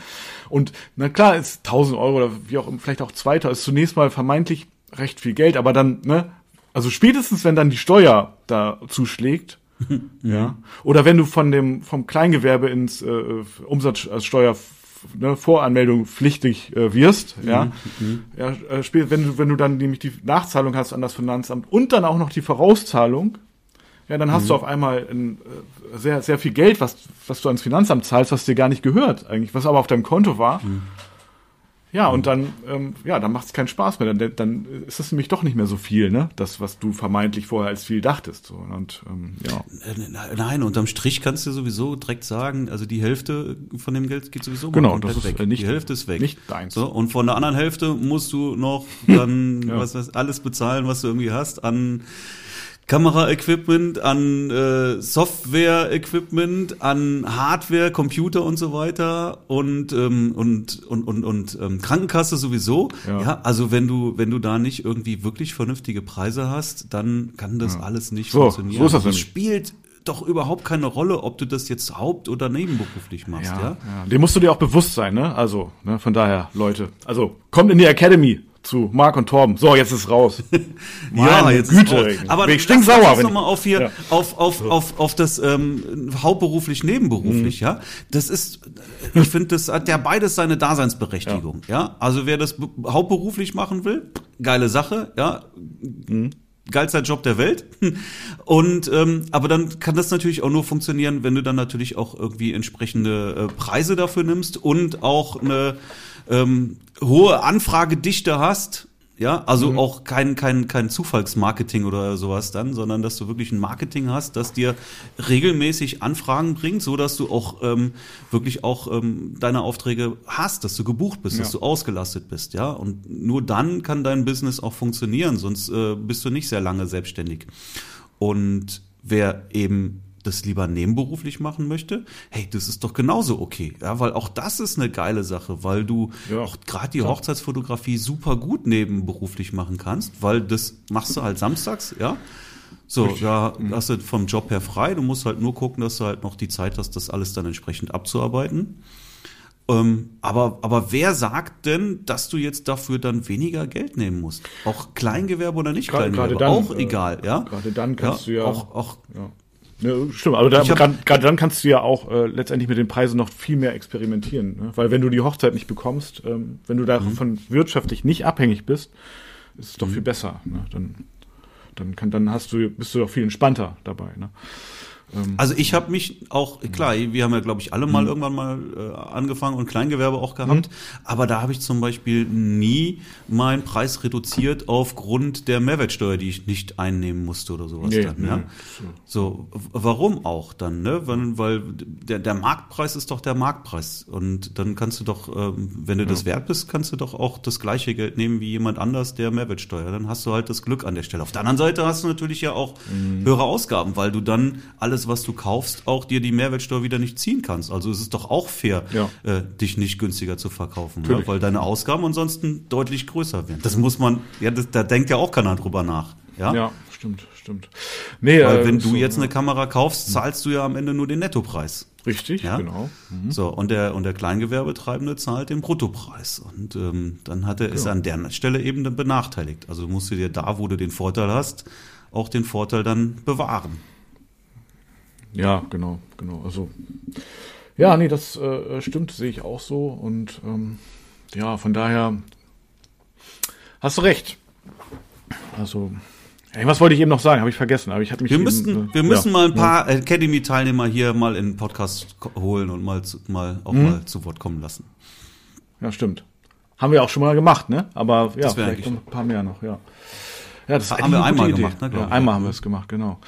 [0.48, 4.10] Und na klar, ist 1000 Euro oder wie auch vielleicht auch 2000, ist zunächst mal
[4.10, 6.32] vermeintlich recht viel Geld, aber dann, ne,
[6.72, 9.58] also spätestens wenn dann die Steuer da zuschlägt,
[10.22, 14.56] ja, oder wenn du von dem vom Kleingewerbe ins äh, Umsatzsteuer
[15.18, 17.48] ne, Voranmeldung pflichtig äh, wirst, mhm.
[17.48, 18.24] ja, mhm.
[18.36, 21.92] ja äh, wenn du wenn du dann nämlich die Nachzahlung hast an das Finanzamt und
[21.92, 23.38] dann auch noch die Vorauszahlung,
[24.08, 24.48] ja, dann hast mhm.
[24.48, 25.38] du auf einmal ein,
[25.94, 28.82] äh, sehr sehr viel Geld, was was du ans Finanzamt zahlst, was dir gar nicht
[28.82, 30.60] gehört eigentlich, was aber auf deinem Konto war.
[31.92, 34.12] Ja, und dann, ähm, ja, dann macht es keinen Spaß mehr.
[34.12, 36.28] Dann, dann ist das nämlich doch nicht mehr so viel, ne?
[36.36, 38.46] Das, was du vermeintlich vorher als viel dachtest.
[38.46, 38.56] So.
[38.56, 39.64] Und ähm, ja.
[39.90, 44.32] Äh, nein, unterm Strich kannst du sowieso direkt sagen, also die Hälfte von dem Geld
[44.32, 45.38] geht sowieso genau, das ist weg.
[45.46, 46.20] Nicht, die Hälfte ist weg.
[46.20, 46.74] Nicht deins.
[46.74, 49.78] So, und von der anderen Hälfte musst du noch dann ja.
[49.78, 52.02] was, was alles bezahlen, was du irgendwie hast an
[52.88, 61.22] Kameraequipment, an äh, Software-Equipment, an Hardware, Computer und so weiter und ähm, und und und,
[61.22, 62.88] und ähm, Krankenkasse sowieso.
[63.06, 63.20] Ja.
[63.20, 63.40] ja.
[63.44, 67.74] also wenn du wenn du da nicht irgendwie wirklich vernünftige Preise hast, dann kann das
[67.74, 67.80] ja.
[67.80, 68.80] alles nicht so, funktionieren.
[68.80, 69.74] So ist das, das spielt
[70.06, 73.68] doch überhaupt keine Rolle, ob du das jetzt haupt- oder nebenberuflich machst, ja, ja?
[73.70, 74.06] ja.
[74.06, 75.34] Dem musst du dir auch bewusst sein, ne?
[75.34, 76.88] Also, ne, von daher, Leute.
[77.04, 79.56] Also, kommt in die Academy zu Marc und Torben.
[79.56, 80.42] So, jetzt ist raus.
[81.14, 81.96] ja, jetzt Güte.
[81.96, 83.16] Ist Aber ich stink sauer.
[83.16, 83.90] Lass mal auf hier, ja.
[84.10, 87.66] auf, auf, auf, auf das ähm, hauptberuflich, nebenberuflich, mhm.
[87.66, 87.80] ja.
[88.10, 88.60] Das ist,
[89.14, 91.80] ich finde, das hat ja beides seine Daseinsberechtigung, ja.
[91.80, 91.96] ja?
[91.98, 95.44] Also wer das hauptberuflich machen will, geile Sache, ja.
[96.08, 96.30] Mhm
[96.70, 97.64] geilster Job der Welt.
[98.44, 102.14] Und ähm, aber dann kann das natürlich auch nur funktionieren, wenn du dann natürlich auch
[102.18, 105.76] irgendwie entsprechende äh, Preise dafür nimmst und auch eine
[106.28, 109.78] ähm, hohe Anfragedichte hast, Ja, also mhm.
[109.80, 114.36] auch kein, kein, kein Zufallsmarketing oder sowas dann, sondern dass du wirklich ein Marketing hast,
[114.36, 114.76] das dir
[115.28, 117.94] regelmäßig Anfragen bringt, so dass du auch ähm,
[118.30, 121.42] wirklich auch ähm, deine Aufträge hast, dass du gebucht bist, ja.
[121.42, 122.70] dass du ausgelastet bist, ja.
[122.70, 126.86] Und nur dann kann dein Business auch funktionieren, sonst äh, bist du nicht sehr lange
[126.86, 127.48] selbstständig.
[128.20, 133.72] Und wer eben das lieber nebenberuflich machen möchte, hey, das ist doch genauso okay.
[133.80, 136.40] Ja, weil auch das ist eine geile Sache, weil du ja.
[136.40, 141.94] auch gerade die Hochzeitsfotografie super gut nebenberuflich machen kannst, weil das machst du halt samstags,
[141.98, 142.16] ja.
[142.86, 143.22] So, Richtig.
[143.22, 143.74] da mhm.
[143.74, 144.94] hast du vom Job her frei.
[144.94, 147.44] Du musst halt nur gucken, dass du halt noch die Zeit hast, das alles dann
[147.44, 148.82] entsprechend abzuarbeiten.
[149.70, 154.42] Ähm, aber, aber wer sagt denn, dass du jetzt dafür dann weniger Geld nehmen musst?
[154.64, 156.36] Auch Kleingewerbe oder nicht Kleingewerbe?
[156.36, 157.40] Gerade dann, auch äh, egal, ja.
[157.40, 159.30] Gerade dann kannst ja, du ja auch, auch ja.
[159.80, 163.16] Ja, stimmt, aber da, gerade dann kannst du ja auch äh, letztendlich mit den Preisen
[163.16, 164.56] noch viel mehr experimentieren.
[164.56, 164.72] Ne?
[164.74, 167.38] Weil wenn du die Hochzeit nicht bekommst, ähm, wenn du davon mhm.
[167.48, 168.92] wirtschaftlich nicht abhängig bist,
[169.56, 169.92] ist es doch mhm.
[169.92, 170.40] viel besser.
[170.44, 170.64] Ne?
[170.72, 170.94] Dann,
[171.76, 174.08] dann, kann, dann hast du, bist du doch viel entspannter dabei.
[174.16, 174.30] Ne?
[175.14, 178.08] Ähm, also ich habe mich auch, klar, wir haben ja, glaube ich, alle mal mhm.
[178.08, 180.74] irgendwann mal äh, angefangen und Kleingewerbe auch gehabt, mhm.
[181.04, 186.46] aber da habe ich zum Beispiel nie meinen Preis reduziert aufgrund der Mehrwertsteuer, die ich
[186.46, 188.16] nicht einnehmen musste oder sowas nee, dann.
[188.18, 188.42] Nee, ja?
[189.04, 191.06] So, warum auch dann, ne?
[191.06, 195.70] Weil, weil der, der Marktpreis ist doch der Marktpreis und dann kannst du doch, ähm,
[195.84, 196.10] wenn du ja.
[196.10, 199.30] das wert bist, kannst du doch auch das gleiche Geld nehmen wie jemand anders, der
[199.30, 199.90] Mehrwertsteuer.
[199.90, 201.22] Dann hast du halt das Glück an der Stelle.
[201.22, 203.24] Auf der anderen Seite hast du natürlich ja auch mhm.
[203.24, 206.98] höhere Ausgaben, weil du dann alles alles, was du kaufst, auch dir die Mehrwertsteuer wieder
[206.98, 207.70] nicht ziehen kannst.
[207.70, 209.08] Also es ist doch auch fair, ja.
[209.22, 211.24] äh, dich nicht günstiger zu verkaufen, ja?
[211.26, 213.60] weil deine Ausgaben ansonsten deutlich größer werden.
[213.62, 216.16] Das muss man, ja, das, da denkt ja auch keiner drüber nach.
[216.36, 217.68] Ja, ja stimmt, stimmt.
[218.20, 220.94] Nee, weil äh, wenn du so, jetzt eine Kamera kaufst, zahlst du ja am Ende
[220.94, 221.86] nur den Nettopreis.
[222.04, 222.56] Richtig, ja?
[222.56, 222.90] genau.
[223.10, 223.30] Mhm.
[223.30, 226.40] So, und der, und der Kleingewerbetreibende zahlt den Bruttopreis.
[226.40, 227.76] Und ähm, dann hat er, genau.
[227.76, 229.68] ist er an der Stelle eben dann benachteiligt.
[229.68, 231.64] Also musst du dir da, wo du den Vorteil hast,
[232.10, 233.78] auch den Vorteil dann bewahren.
[235.32, 236.42] Ja, genau, genau.
[236.44, 236.68] Also
[237.78, 239.86] ja, nee, das äh, stimmt, sehe ich auch so.
[239.86, 240.78] Und ähm,
[241.34, 242.16] ja, von daher
[243.80, 244.36] hast du recht.
[245.56, 245.92] Also,
[246.52, 247.40] ey, was wollte ich eben noch sagen?
[247.40, 247.92] Habe ich vergessen.
[247.92, 248.32] Aber ich hatte mich.
[248.32, 249.96] Wir müssten, eben, äh, wir müssen ja, mal ein paar ja.
[249.96, 253.84] Academy-Teilnehmer hier mal in den Podcast holen und mal, zu, mal auch hm.
[253.84, 254.84] mal zu Wort kommen lassen.
[255.80, 256.24] Ja, stimmt.
[256.78, 257.88] Haben wir auch schon mal gemacht, ne?
[257.94, 259.78] Aber ja, vielleicht ein paar mehr noch, ja.
[260.68, 261.62] Ja, das haben wir einmal Idee.
[261.62, 261.90] gemacht, ne?
[261.94, 263.18] Ja, einmal haben wir es gemacht, genau.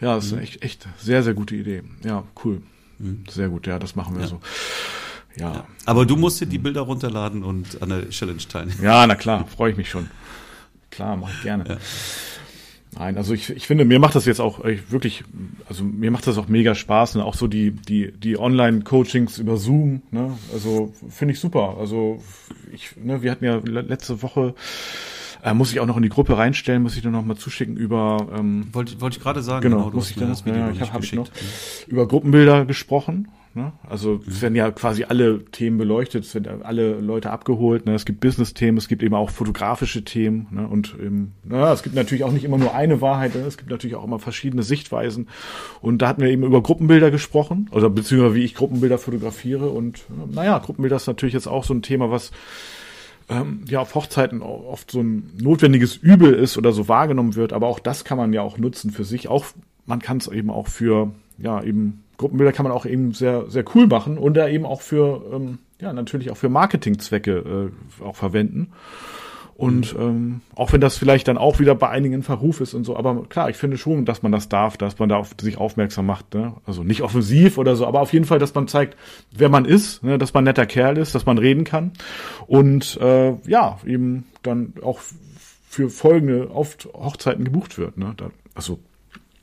[0.00, 1.82] Ja, das ist eine echt, echt sehr, sehr gute Idee.
[2.04, 2.62] Ja, cool.
[2.98, 3.24] Mhm.
[3.28, 4.28] Sehr gut, ja, das machen wir ja.
[4.28, 4.40] so.
[5.36, 5.52] Ja.
[5.52, 5.66] ja.
[5.86, 8.82] Aber du musst dir die Bilder runterladen und an der Challenge teilnehmen.
[8.82, 10.08] Ja, na klar, freue ich mich schon.
[10.90, 11.64] Klar, mache ich gerne.
[11.66, 11.76] Ja.
[12.98, 15.22] Nein, also ich, ich finde, mir macht das jetzt auch wirklich,
[15.68, 17.24] also mir macht das auch mega Spaß, ne?
[17.24, 20.36] auch so die, die, die Online-Coachings über Zoom, ne?
[20.52, 21.76] Also finde ich super.
[21.78, 22.20] Also
[22.72, 24.54] ich, ne, wir hatten ja letzte Woche
[25.42, 27.76] äh, muss ich auch noch in die Gruppe reinstellen, muss ich dann noch mal zuschicken
[27.76, 28.28] über.
[28.36, 29.62] Ähm, wollte, wollte ich gerade sagen.
[29.62, 31.28] Genau, genau muss ich dann das Video ja, ich hab, hab ich noch
[31.86, 33.28] über Gruppenbilder gesprochen.
[33.52, 33.72] Ne?
[33.88, 37.84] Also es werden ja quasi alle Themen beleuchtet, es werden alle Leute abgeholt.
[37.84, 37.94] Ne?
[37.94, 40.46] Es gibt Business-Themen, es gibt eben auch fotografische Themen.
[40.52, 40.68] Ne?
[40.68, 43.40] Und eben, na, es gibt natürlich auch nicht immer nur eine Wahrheit, ne?
[43.40, 45.28] es gibt natürlich auch immer verschiedene Sichtweisen.
[45.80, 49.68] Und da hatten wir eben über Gruppenbilder gesprochen, oder beziehungsweise wie ich Gruppenbilder fotografiere.
[49.68, 52.30] Und naja, Gruppenbilder ist natürlich jetzt auch so ein Thema, was
[53.30, 57.68] ähm, ja auf Hochzeiten oft so ein notwendiges Übel ist oder so wahrgenommen wird, aber
[57.68, 59.28] auch das kann man ja auch nutzen für sich.
[59.28, 59.46] Auch
[59.86, 63.64] man kann es eben auch für ja eben Gruppenbilder kann man auch eben sehr sehr
[63.74, 68.16] cool machen und da eben auch für ähm, ja natürlich auch für Marketingzwecke äh, auch
[68.16, 68.72] verwenden.
[69.60, 72.84] Und ähm, auch wenn das vielleicht dann auch wieder bei einigen in Verruf ist und
[72.84, 75.58] so, aber klar, ich finde schon, dass man das darf, dass man da auf sich
[75.58, 76.32] aufmerksam macht.
[76.32, 76.54] Ne?
[76.64, 78.96] Also nicht offensiv oder so, aber auf jeden Fall, dass man zeigt,
[79.32, 80.16] wer man ist, ne?
[80.16, 81.92] dass man netter Kerl ist, dass man reden kann
[82.46, 85.00] und äh, ja, eben dann auch
[85.68, 87.98] für folgende oft Hochzeiten gebucht wird.
[87.98, 88.14] Ne?
[88.16, 88.78] Da, also,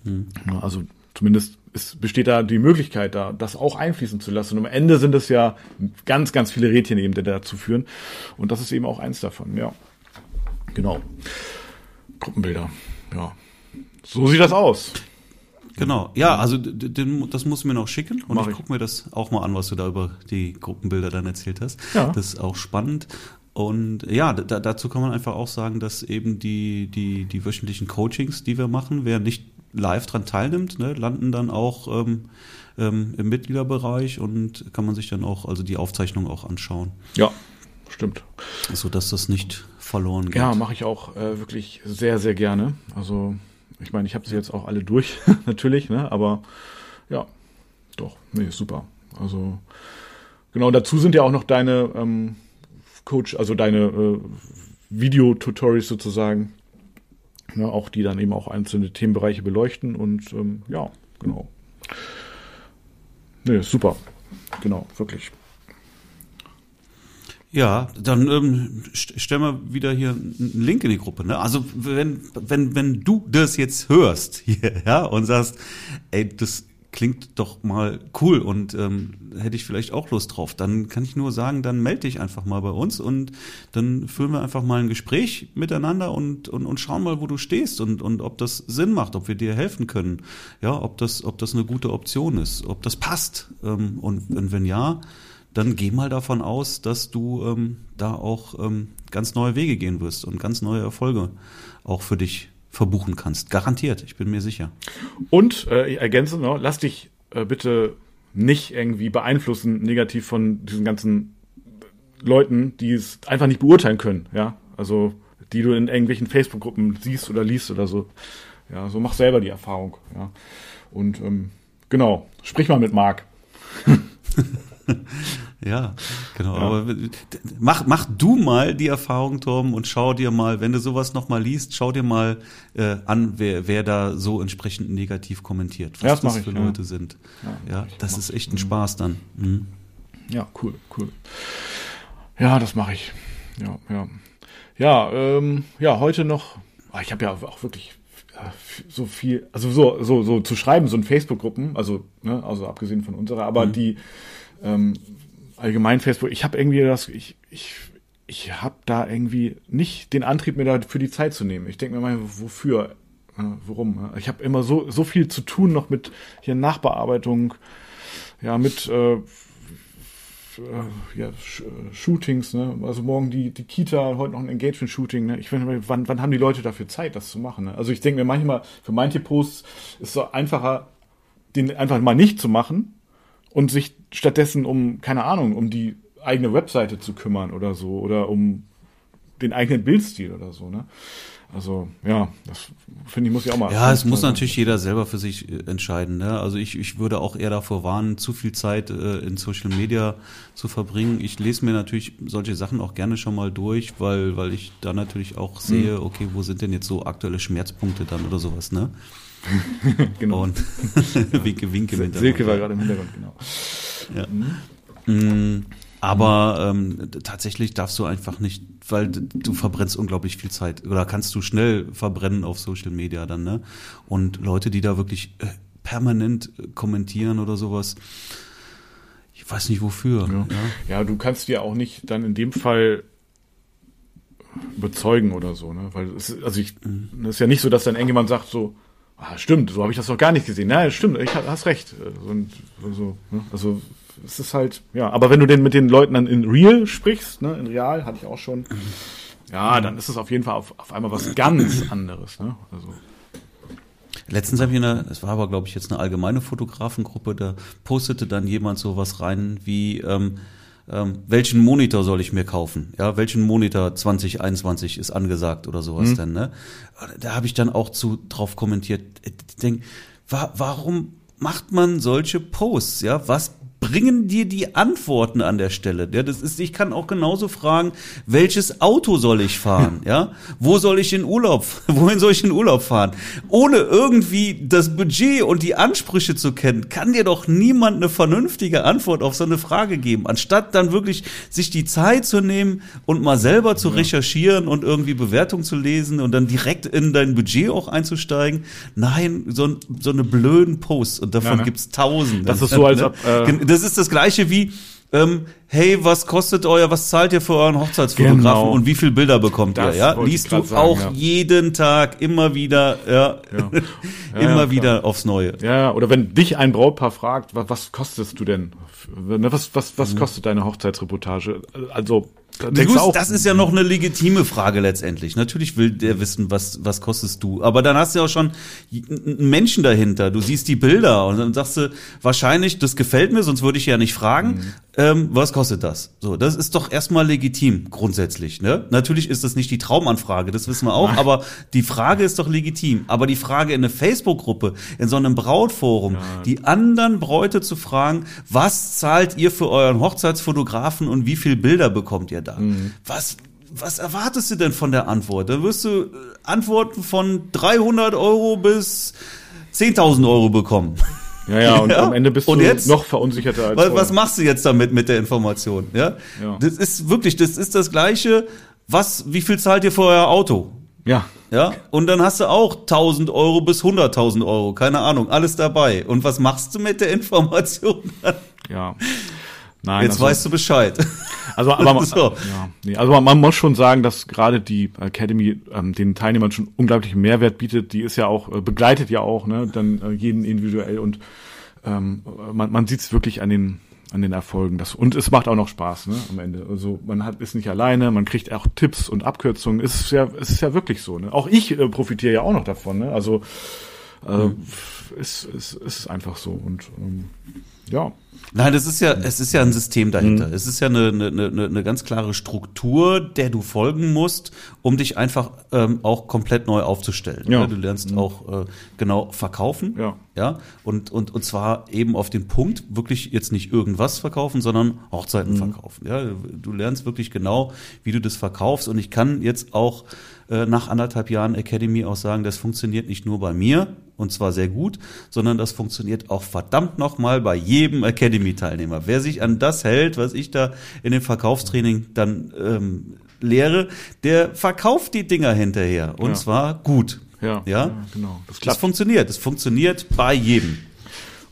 [0.03, 0.30] hm.
[0.62, 0.82] also
[1.13, 4.58] zumindest es besteht da die Möglichkeit, da das auch einfließen zu lassen.
[4.58, 5.56] Und am Ende sind es ja
[6.06, 7.86] ganz, ganz viele Rädchen eben, die dazu führen.
[8.36, 9.73] Und das ist eben auch eins davon, ja.
[10.77, 11.01] Genau.
[12.19, 12.69] Gruppenbilder.
[13.15, 13.31] Ja.
[14.03, 14.93] So sieht das aus.
[15.75, 19.11] Genau, ja, also den, das muss mir noch schicken und Mach ich gucke mir das
[19.11, 21.79] auch mal an, was du da über die Gruppenbilder dann erzählt hast.
[21.95, 22.11] Ja.
[22.11, 23.07] Das ist auch spannend.
[23.53, 27.87] Und ja, da, dazu kann man einfach auch sagen, dass eben die, die, die wöchentlichen
[27.87, 32.25] Coachings, die wir machen, wer nicht live dran teilnimmt, ne, landen dann auch ähm,
[32.77, 36.91] ähm, im Mitgliederbereich und kann man sich dann auch, also die Aufzeichnung auch anschauen.
[37.15, 37.31] Ja,
[37.89, 38.23] stimmt.
[38.73, 40.36] So dass das nicht verloren geht.
[40.36, 42.73] Ja, mache ich auch äh, wirklich sehr, sehr gerne.
[42.95, 43.36] Also,
[43.80, 46.12] ich meine, ich habe sie jetzt auch alle durch, natürlich, ne?
[46.12, 46.43] aber
[47.10, 47.26] ja,
[47.95, 48.86] doch, nee, super.
[49.19, 49.58] Also,
[50.54, 52.36] genau, dazu sind ja auch noch deine ähm,
[53.06, 54.19] Coach, also deine, äh,
[54.89, 56.54] Videotutorials sozusagen,
[57.56, 61.47] ne, auch die dann eben auch einzelne Themenbereiche beleuchten und ähm, ja, genau.
[63.43, 63.95] Nee, super.
[64.62, 65.32] Genau, wirklich.
[67.58, 71.26] Ja, dann ähm, stellen wir wieder hier einen Link in die Gruppe.
[71.26, 71.39] Ne?
[71.39, 75.58] Also wenn, wenn, wenn du das jetzt hörst hier, ja, und sagst,
[76.12, 80.88] ey, das klingt doch mal cool und ähm, hätte ich vielleicht auch Lust drauf, dann
[80.88, 83.32] kann ich nur sagen, dann melde dich einfach mal bei uns und
[83.72, 87.38] dann führen wir einfach mal ein Gespräch miteinander und, und, und schauen mal, wo du
[87.38, 90.22] stehst und, und ob das Sinn macht, ob wir dir helfen können,
[90.62, 93.50] ja, ob das, ob das eine gute Option ist, ob das passt.
[93.63, 95.02] Ähm, und, und wenn ja,
[95.58, 100.00] dann geh mal davon aus, dass du ähm, da auch ähm, ganz neue Wege gehen
[100.00, 101.32] wirst und ganz neue Erfolge
[101.84, 103.50] auch für dich verbuchen kannst.
[103.50, 104.72] Garantiert, ich bin mir sicher.
[105.32, 107.96] Und äh, ich ergänze noch, lass dich äh, bitte
[108.36, 111.36] nicht irgendwie beeinflussen negativ von diesen ganzen
[112.22, 114.58] Leuten, die es einfach nicht beurteilen können, ja.
[114.76, 115.15] Also
[115.54, 118.10] die du in irgendwelchen Facebook-Gruppen siehst oder liest oder so.
[118.72, 120.30] Ja, so mach selber die Erfahrung, ja.
[120.91, 121.50] Und ähm,
[121.89, 123.26] genau, sprich mal mit Marc.
[125.65, 125.96] Ja,
[126.38, 126.56] genau.
[126.56, 126.62] Ja.
[126.62, 126.96] Aber
[127.60, 131.41] mach, mach du mal die Erfahrung, Tom, und schau dir mal, wenn du sowas nochmal
[131.41, 132.38] liest, schau dir mal
[132.76, 136.56] äh, an, wer, wer da so entsprechend negativ kommentiert, was ja, das, das für ich,
[136.56, 136.88] Leute ja.
[136.88, 137.17] sind.
[137.70, 139.17] Ja, das ist echt ein Spaß dann.
[139.36, 139.67] Mhm.
[140.30, 141.10] Ja, cool, cool.
[142.38, 143.12] Ja, das mache ich.
[143.60, 144.08] Ja, ja.
[144.78, 146.60] Ja, ähm, ja, heute noch.
[146.91, 147.96] Ah, ich habe ja auch wirklich
[148.88, 153.04] so viel, also so, so, so zu schreiben, so in Facebook-Gruppen, also, ne, also abgesehen
[153.04, 153.72] von unserer, aber mhm.
[153.72, 153.98] die,
[154.62, 154.93] ähm,
[155.58, 157.74] allgemein Facebook, ich habe irgendwie das, ich, ich,
[158.28, 161.67] ich habe da irgendwie nicht den Antrieb, mir da für die Zeit zu nehmen.
[161.67, 162.96] Ich denke mir mal, wofür,
[163.38, 164.12] äh, worum?
[164.17, 167.54] Ich habe immer so, so viel zu tun noch mit hier Nachbearbeitung,
[168.41, 169.17] ja, mit äh,
[171.15, 171.32] ja,
[171.91, 172.78] Shootings, ne?
[172.84, 175.39] Also morgen die, die Kita, heute noch ein Engagement-Shooting, ne?
[175.39, 177.65] Ich finde, wann, wann haben die Leute dafür Zeit, das zu machen?
[177.65, 177.78] Ne?
[177.78, 179.63] Also ich denke mir manchmal, für manche Posts
[180.00, 180.88] ist es einfacher,
[181.56, 182.96] den einfach mal nicht zu machen,
[183.58, 188.30] und sich stattdessen um, keine Ahnung, um die eigene Webseite zu kümmern oder so oder
[188.30, 188.65] um
[189.41, 190.86] den eigenen Bildstil oder so, ne?
[191.52, 192.67] Also ja, das
[193.08, 193.74] finde ich muss ja auch mal.
[193.74, 196.17] Ja, es muss natürlich jeder selber für sich äh, entscheiden.
[196.17, 196.39] Ne?
[196.39, 200.15] Also ich, ich würde auch eher davor warnen, zu viel Zeit äh, in Social Media
[200.54, 201.20] zu verbringen.
[201.20, 204.93] Ich lese mir natürlich solche Sachen auch gerne schon mal durch, weil weil ich da
[204.93, 206.04] natürlich auch sehe, hm.
[206.04, 208.91] okay, wo sind denn jetzt so aktuelle Schmerzpunkte dann oder sowas, ne?
[210.19, 210.43] genau.
[210.43, 210.58] Und
[211.43, 212.13] winke, winke im.
[212.13, 213.36] Silke war gerade im Hintergrund, genau.
[214.15, 214.28] Ja.
[215.06, 215.65] Mhm.
[216.00, 221.34] Aber ähm, tatsächlich darfst du einfach nicht, weil du verbrennst unglaublich viel Zeit oder kannst
[221.34, 223.62] du schnell verbrennen auf Social Media dann, ne?
[224.08, 225.47] Und Leute, die da wirklich äh,
[225.82, 227.95] permanent kommentieren oder sowas,
[229.34, 230.28] ich weiß nicht wofür.
[230.28, 230.47] Ja.
[230.50, 230.58] ja.
[230.89, 233.04] ja, du kannst dir auch nicht dann in dem Fall
[234.76, 235.89] überzeugen oder so, ne?
[235.93, 237.26] Weil es, also ich, mhm.
[237.26, 238.76] es ist ja nicht so, dass dann irgendjemand sagt so,
[239.17, 240.67] ah, stimmt, so habe ich das doch gar nicht gesehen.
[240.67, 241.93] Na, stimmt, ich hast recht.
[242.25, 242.51] Und
[242.93, 243.41] so, ne?
[243.51, 243.82] Also
[244.25, 247.41] es ist halt, ja, aber wenn du denn mit den Leuten dann in Real sprichst,
[247.41, 248.65] ne, in Real, hatte ich auch schon,
[249.51, 252.56] ja, dann ist es auf jeden Fall auf, auf einmal was ganz anderes, ne?
[252.71, 252.93] Also.
[254.30, 258.27] Letztens habe ich eine, es war aber glaube ich jetzt eine allgemeine Fotografengruppe, da postete
[258.27, 260.39] dann jemand sowas rein wie ähm,
[260.89, 262.93] ähm, welchen Monitor soll ich mir kaufen?
[262.97, 266.15] Ja, welchen Monitor 2021 ist angesagt oder sowas mhm.
[266.15, 266.52] denn, ne?
[267.19, 269.84] Da habe ich dann auch zu drauf kommentiert, ich denk,
[270.30, 273.02] wa warum macht man solche Posts?
[273.02, 276.09] Ja, was bringen dir die Antworten an der Stelle.
[276.11, 277.91] Ja, das ist, ich kann auch genauso fragen,
[278.25, 280.01] welches Auto soll ich fahren?
[280.07, 283.11] Ja, wo soll ich in Urlaub, wohin soll ich in Urlaub fahren?
[283.49, 288.85] Ohne irgendwie das Budget und die Ansprüche zu kennen, kann dir doch niemand eine vernünftige
[288.85, 290.27] Antwort auf so eine Frage geben.
[290.27, 293.95] Anstatt dann wirklich sich die Zeit zu nehmen und mal selber zu ja.
[293.95, 298.63] recherchieren und irgendwie Bewertung zu lesen und dann direkt in dein Budget auch einzusteigen.
[298.95, 301.63] Nein, so, so eine blöden Posts und davon ja, ne?
[301.63, 302.45] gibt's tausende.
[302.45, 304.71] Das ist so, als ob, äh das ist das gleiche wie,
[305.13, 308.71] ähm, hey, was kostet euer, was zahlt ihr für euren Hochzeitsfotografen genau.
[308.71, 309.99] und wie viele Bilder bekommt das ihr?
[309.99, 311.12] Ja, liest du sagen, auch ja.
[311.12, 313.71] jeden Tag immer wieder, ja, ja.
[314.39, 315.53] immer wieder aufs Neue.
[315.62, 318.73] Ja, oder wenn dich ein Brautpaar fragt, was, was kostest du denn?
[319.08, 320.19] Was, was, was mhm.
[320.19, 321.62] kostet deine Hochzeitsreportage?
[321.91, 322.27] Also
[322.60, 325.36] Gut, das ist ja noch eine legitime Frage letztendlich.
[325.36, 327.63] Natürlich will der wissen, was, was kostest du.
[327.63, 328.52] Aber dann hast du ja auch schon
[328.91, 330.32] einen Menschen dahinter.
[330.32, 331.91] Du siehst die Bilder und dann sagst du,
[332.22, 334.74] wahrscheinlich, das gefällt mir, sonst würde ich ja nicht fragen, mhm.
[334.97, 336.10] Ähm, was kostet das?
[336.19, 338.63] So, das ist doch erstmal legitim, grundsätzlich.
[338.63, 338.86] Ne?
[338.89, 342.47] Natürlich ist das nicht die Traumanfrage, das wissen wir auch, aber die Frage ist doch
[342.47, 343.05] legitim.
[343.07, 346.21] Aber die Frage in eine Facebook-Gruppe, in so einem Brautforum, ja.
[346.45, 351.91] die anderen Bräute zu fragen, was zahlt ihr für euren Hochzeitsfotografen und wie viel Bilder
[351.91, 352.57] bekommt ihr da?
[352.57, 352.93] Mhm.
[353.05, 353.38] Was
[353.69, 355.49] was erwartest du denn von der Antwort?
[355.49, 356.07] Da wirst du äh,
[356.43, 359.13] Antworten von 300 Euro bis
[359.73, 360.95] 10.000 Euro bekommen.
[361.47, 362.03] Ja, ja, und ja?
[362.03, 362.88] am Ende bist und du jetzt?
[362.88, 365.88] noch verunsicherter als was, was machst du jetzt damit mit der Information?
[365.93, 366.17] Ja?
[366.41, 366.57] ja?
[366.60, 368.47] Das ist wirklich, das ist das Gleiche.
[368.88, 370.71] Was, wie viel zahlt ihr für euer Auto?
[371.05, 371.25] Ja.
[371.49, 376.05] Ja, und dann hast du auch 1000 Euro bis 100.000 Euro, keine Ahnung, alles dabei.
[376.05, 378.12] Und was machst du mit der Information?
[378.69, 378.95] ja.
[379.88, 380.97] Nein, Jetzt also, weißt du Bescheid.
[381.56, 382.17] Also, aber so.
[382.17, 386.69] ja, nee, also man muss schon sagen, dass gerade die Academy ähm, den Teilnehmern schon
[386.76, 387.93] unglaublichen Mehrwert bietet.
[387.93, 391.19] Die ist ja auch äh, begleitet ja auch, ne, dann äh, jeden individuell und
[391.86, 392.21] ähm,
[392.54, 393.80] man, man sieht es wirklich an den
[394.12, 394.78] an den Erfolgen.
[394.78, 396.65] Das, und es macht auch noch Spaß, ne, am Ende.
[396.69, 399.82] Also man hat, ist nicht alleine, man kriegt auch Tipps und Abkürzungen.
[399.84, 401.19] Es ist ja, es ist ja wirklich so.
[401.19, 401.34] Ne?
[401.34, 403.00] Auch ich äh, profitiere ja auch noch davon.
[403.00, 403.12] Ne?
[403.12, 403.41] Also
[404.28, 404.63] äh, mhm.
[405.19, 406.52] es, es, es ist einfach so.
[406.52, 407.26] Und ähm,
[407.89, 408.12] ja.
[408.54, 410.47] Nein, das ist ja, es ist ja ein System dahinter.
[410.47, 410.54] Mhm.
[410.54, 414.97] Es ist ja eine, eine, eine, eine ganz klare Struktur, der du folgen musst, um
[414.97, 417.52] dich einfach ähm, auch komplett neu aufzustellen.
[417.52, 417.67] Ja.
[417.67, 418.17] Du lernst mhm.
[418.17, 418.65] auch äh,
[418.97, 419.95] genau verkaufen.
[419.97, 420.15] Ja.
[420.36, 420.60] Ja.
[420.84, 425.54] Und, und, und zwar eben auf den Punkt, wirklich jetzt nicht irgendwas verkaufen, sondern Hochzeiten
[425.54, 425.58] mhm.
[425.58, 426.08] verkaufen.
[426.08, 426.23] Ja.
[426.54, 427.73] Du lernst wirklich genau,
[428.04, 428.88] wie du das verkaufst.
[428.88, 430.06] Und ich kann jetzt auch
[430.50, 434.52] äh, nach anderthalb Jahren Academy auch sagen, das funktioniert nicht nur bei mir, und zwar
[434.52, 434.97] sehr gut,
[435.30, 439.03] sondern das funktioniert auch verdammt nochmal bei jedem Academy-Teilnehmer.
[439.05, 443.87] Wer sich an das hält, was ich da in dem Verkaufstraining dann ähm, lehre,
[444.23, 446.35] der verkauft die Dinger hinterher und ja.
[446.35, 447.21] zwar gut.
[447.41, 447.91] Ja, ja?
[448.13, 448.41] genau.
[448.47, 449.29] Das, das funktioniert.
[449.29, 450.79] Das funktioniert bei jedem.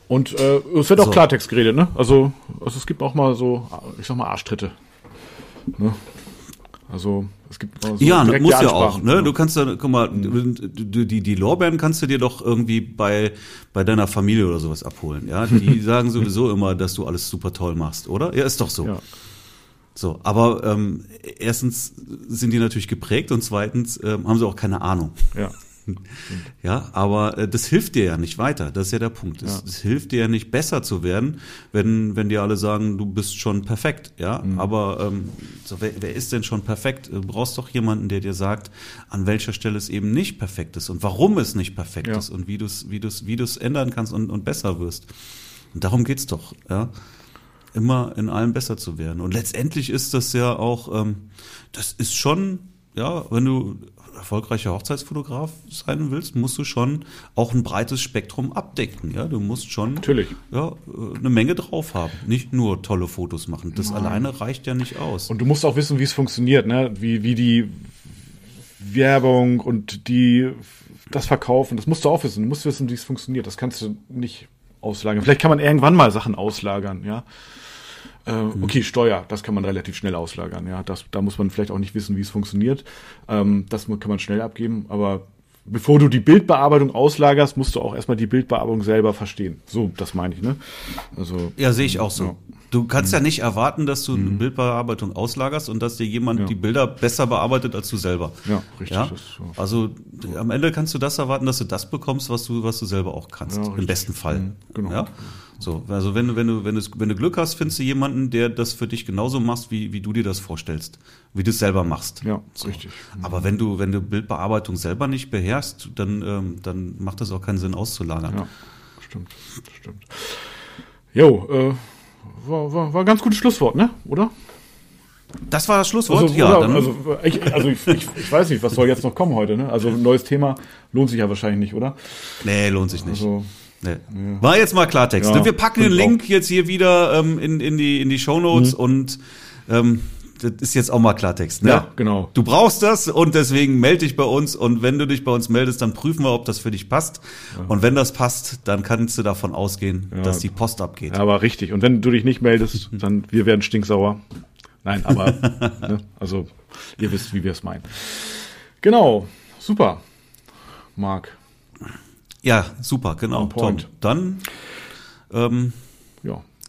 [0.08, 1.10] Und äh, es wird auch so.
[1.10, 1.88] Klartext geredet, ne?
[1.94, 4.70] Also, also es gibt auch mal so, ich sag mal, Arschtritte.
[5.78, 5.94] Ne?
[6.88, 9.02] Also es gibt so ja, das muss ja auch.
[9.02, 9.22] Ne?
[9.22, 10.54] Du kannst da, guck mal, mhm.
[10.72, 13.32] die die Lorbeeren kannst du dir doch irgendwie bei
[13.72, 15.28] bei deiner Familie oder sowas abholen.
[15.28, 18.34] Ja, die sagen sowieso immer, dass du alles super toll machst, oder?
[18.34, 18.86] Ja, ist doch so.
[18.86, 18.98] Ja.
[19.94, 21.06] So, aber ähm,
[21.38, 21.94] erstens
[22.28, 25.12] sind die natürlich geprägt und zweitens ähm, haben sie auch keine Ahnung.
[25.34, 25.50] Ja.
[26.62, 28.70] Ja, aber äh, das hilft dir ja nicht weiter.
[28.70, 29.42] Das ist ja der Punkt.
[29.42, 29.82] Es, ja.
[29.82, 31.40] hilft dir ja nicht besser zu werden,
[31.72, 34.12] wenn, wenn die alle sagen, du bist schon perfekt.
[34.18, 34.58] Ja, mhm.
[34.58, 35.28] aber ähm,
[35.64, 37.10] so, wer, wer ist denn schon perfekt?
[37.12, 38.70] Du brauchst doch jemanden, der dir sagt,
[39.08, 42.18] an welcher Stelle es eben nicht perfekt ist und warum es nicht perfekt ja.
[42.18, 45.06] ist und wie du es wie du's, wie du's ändern kannst und, und besser wirst.
[45.74, 46.54] Und darum geht's doch.
[46.68, 46.90] Ja,
[47.74, 49.20] immer in allem besser zu werden.
[49.20, 51.30] Und letztendlich ist das ja auch, ähm,
[51.72, 52.60] das ist schon
[52.96, 53.76] ja, wenn du
[54.16, 59.12] erfolgreicher Hochzeitsfotograf sein willst, musst du schon auch ein breites Spektrum abdecken.
[59.14, 60.28] Ja, du musst schon Natürlich.
[60.50, 60.72] Ja,
[61.14, 62.12] eine Menge drauf haben.
[62.26, 63.74] Nicht nur tolle Fotos machen.
[63.76, 64.04] Das Nein.
[64.04, 65.30] alleine reicht ja nicht aus.
[65.30, 66.92] Und du musst auch wissen, wie es funktioniert, ne?
[66.98, 67.70] Wie, wie die
[68.78, 70.50] Werbung und die
[71.10, 72.42] das Verkaufen, das musst du auch wissen.
[72.42, 73.46] Du musst wissen, wie es funktioniert.
[73.46, 74.48] Das kannst du nicht
[74.80, 75.22] auslagern.
[75.22, 77.24] Vielleicht kann man irgendwann mal Sachen auslagern, ja.
[78.26, 78.62] Äh, mhm.
[78.62, 80.66] okay, Steuer, das kann man relativ schnell auslagern.
[80.66, 82.84] Ja, das, da muss man vielleicht auch nicht wissen, wie es funktioniert.
[83.28, 85.26] Ähm, das kann man schnell abgeben, aber
[85.64, 89.60] bevor du die Bildbearbeitung auslagerst, musst du auch erstmal die Bildbearbeitung selber verstehen.
[89.66, 90.56] So, das meine ich, ne?
[91.16, 91.52] Also.
[91.56, 92.36] Ja, sehe ich auch so.
[92.66, 92.70] Ja.
[92.70, 93.16] Du kannst mhm.
[93.16, 94.38] ja nicht erwarten, dass du eine mhm.
[94.38, 96.46] Bildbearbeitung auslagerst und dass dir jemand ja.
[96.46, 98.32] die Bilder besser bearbeitet als du selber.
[98.48, 98.96] Ja, richtig.
[98.96, 99.08] Ja?
[99.08, 99.52] So.
[99.56, 99.90] Also
[100.36, 103.14] am Ende kannst du das erwarten, dass du das bekommst, was du, was du selber
[103.14, 103.58] auch kannst.
[103.58, 104.40] Ja, Im besten Fall.
[104.40, 104.52] Mhm.
[104.74, 104.90] Genau.
[104.90, 105.06] Ja?
[105.58, 108.30] So, also wenn du, wenn du, wenn du, wenn du Glück hast, findest du jemanden,
[108.30, 110.98] der das für dich genauso macht, wie, wie du dir das vorstellst,
[111.32, 112.22] wie du es selber machst.
[112.24, 112.68] Ja, so.
[112.68, 112.90] richtig.
[113.22, 117.40] Aber wenn du, wenn du Bildbearbeitung selber nicht beherrschst, dann, ähm, dann macht das auch
[117.40, 118.34] keinen Sinn auszulagern.
[118.36, 118.48] Ja,
[119.00, 119.28] stimmt,
[119.80, 120.04] stimmt.
[121.14, 121.74] Jo, äh,
[122.46, 123.90] war, war, war ein ganz gutes Schlusswort, ne?
[124.06, 124.30] Oder?
[125.50, 126.22] Das war das Schlusswort.
[126.22, 129.14] Also, ja, oder, also, ich, also ich, ich, ich, weiß nicht, was soll jetzt noch
[129.14, 129.68] kommen heute, ne?
[129.70, 130.54] Also ein neues Thema
[130.92, 131.96] lohnt sich ja wahrscheinlich nicht, oder?
[132.44, 133.20] Nee, lohnt sich nicht.
[133.20, 133.44] Also,
[133.82, 133.90] Nee.
[133.90, 134.42] Ja.
[134.42, 135.30] War jetzt mal Klartext.
[135.30, 136.28] Ja, wir packen den Link auch.
[136.28, 138.80] jetzt hier wieder ähm, in, in die, in die Show Notes mhm.
[138.80, 139.18] und
[139.68, 140.00] ähm,
[140.40, 141.62] das ist jetzt auch mal Klartext.
[141.62, 141.70] Ne?
[141.70, 142.30] Ja, genau.
[142.34, 145.48] Du brauchst das und deswegen melde dich bei uns und wenn du dich bei uns
[145.48, 147.20] meldest, dann prüfen wir, ob das für dich passt.
[147.56, 147.64] Ja.
[147.68, 150.22] Und wenn das passt, dann kannst du davon ausgehen, ja.
[150.22, 151.14] dass die Post abgeht.
[151.14, 151.72] Ja, aber richtig.
[151.72, 154.20] Und wenn du dich nicht meldest, dann wir werden stinksauer.
[154.84, 155.32] Nein, aber
[155.80, 156.00] ne?
[156.20, 156.46] also
[156.98, 157.82] ihr wisst, wie wir es meinen.
[158.80, 159.26] Genau,
[159.58, 160.00] super,
[160.94, 161.36] Marc.
[162.42, 163.46] Ja, super, genau.
[163.46, 163.78] Tom.
[164.00, 164.38] Dann
[165.32, 165.72] ähm.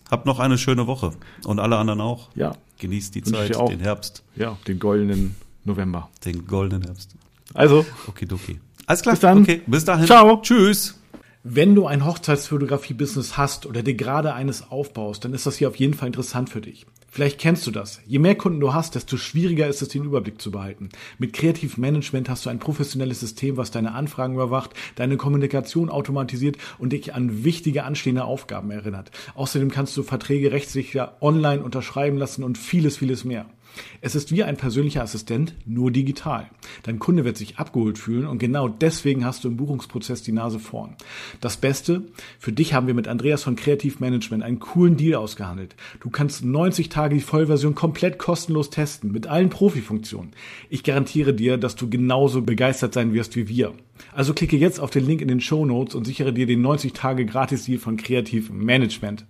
[0.09, 1.11] Habt noch eine schöne Woche
[1.45, 2.29] und alle anderen auch.
[2.35, 2.53] Ja.
[2.79, 4.23] Genießt die Wünsche Zeit, den Herbst.
[4.35, 6.09] Ja, den goldenen November.
[6.25, 7.15] Den goldenen Herbst.
[7.53, 7.85] Also.
[8.07, 8.59] Okidoki.
[8.85, 9.13] Alles klar.
[9.13, 9.41] Bis dann.
[9.41, 10.05] Okay, bis dahin.
[10.05, 10.41] Ciao.
[10.41, 10.99] Tschüss.
[11.43, 15.77] Wenn du ein Hochzeitsfotografie-Business hast oder dir gerade eines aufbaust, dann ist das hier auf
[15.77, 16.85] jeden Fall interessant für dich.
[17.09, 18.01] Vielleicht kennst du das.
[18.05, 20.89] Je mehr Kunden du hast, desto schwieriger ist es, den Überblick zu behalten.
[21.17, 26.57] Mit Kreativ Management hast du ein professionelles System, was deine Anfragen überwacht, deine Kommunikation automatisiert
[26.77, 29.11] und dich an wichtige anstehende Aufgaben erinnert.
[29.35, 33.45] Außerdem kannst du Verträge rechtssicher online unterschreiben lassen und vieles, vieles mehr.
[34.01, 36.49] Es ist wie ein persönlicher Assistent, nur digital.
[36.83, 40.59] Dein Kunde wird sich abgeholt fühlen und genau deswegen hast du im Buchungsprozess die Nase
[40.59, 40.95] vorn.
[41.41, 42.03] Das Beste,
[42.39, 45.75] für dich haben wir mit Andreas von Kreativmanagement einen coolen Deal ausgehandelt.
[45.99, 50.31] Du kannst 90 Tage die Vollversion komplett kostenlos testen, mit allen Profifunktionen.
[50.69, 53.73] Ich garantiere dir, dass du genauso begeistert sein wirst wie wir.
[54.13, 56.93] Also klicke jetzt auf den Link in den Show Notes und sichere dir den 90
[56.93, 59.25] Tage Gratis-Deal von Kreativ Management.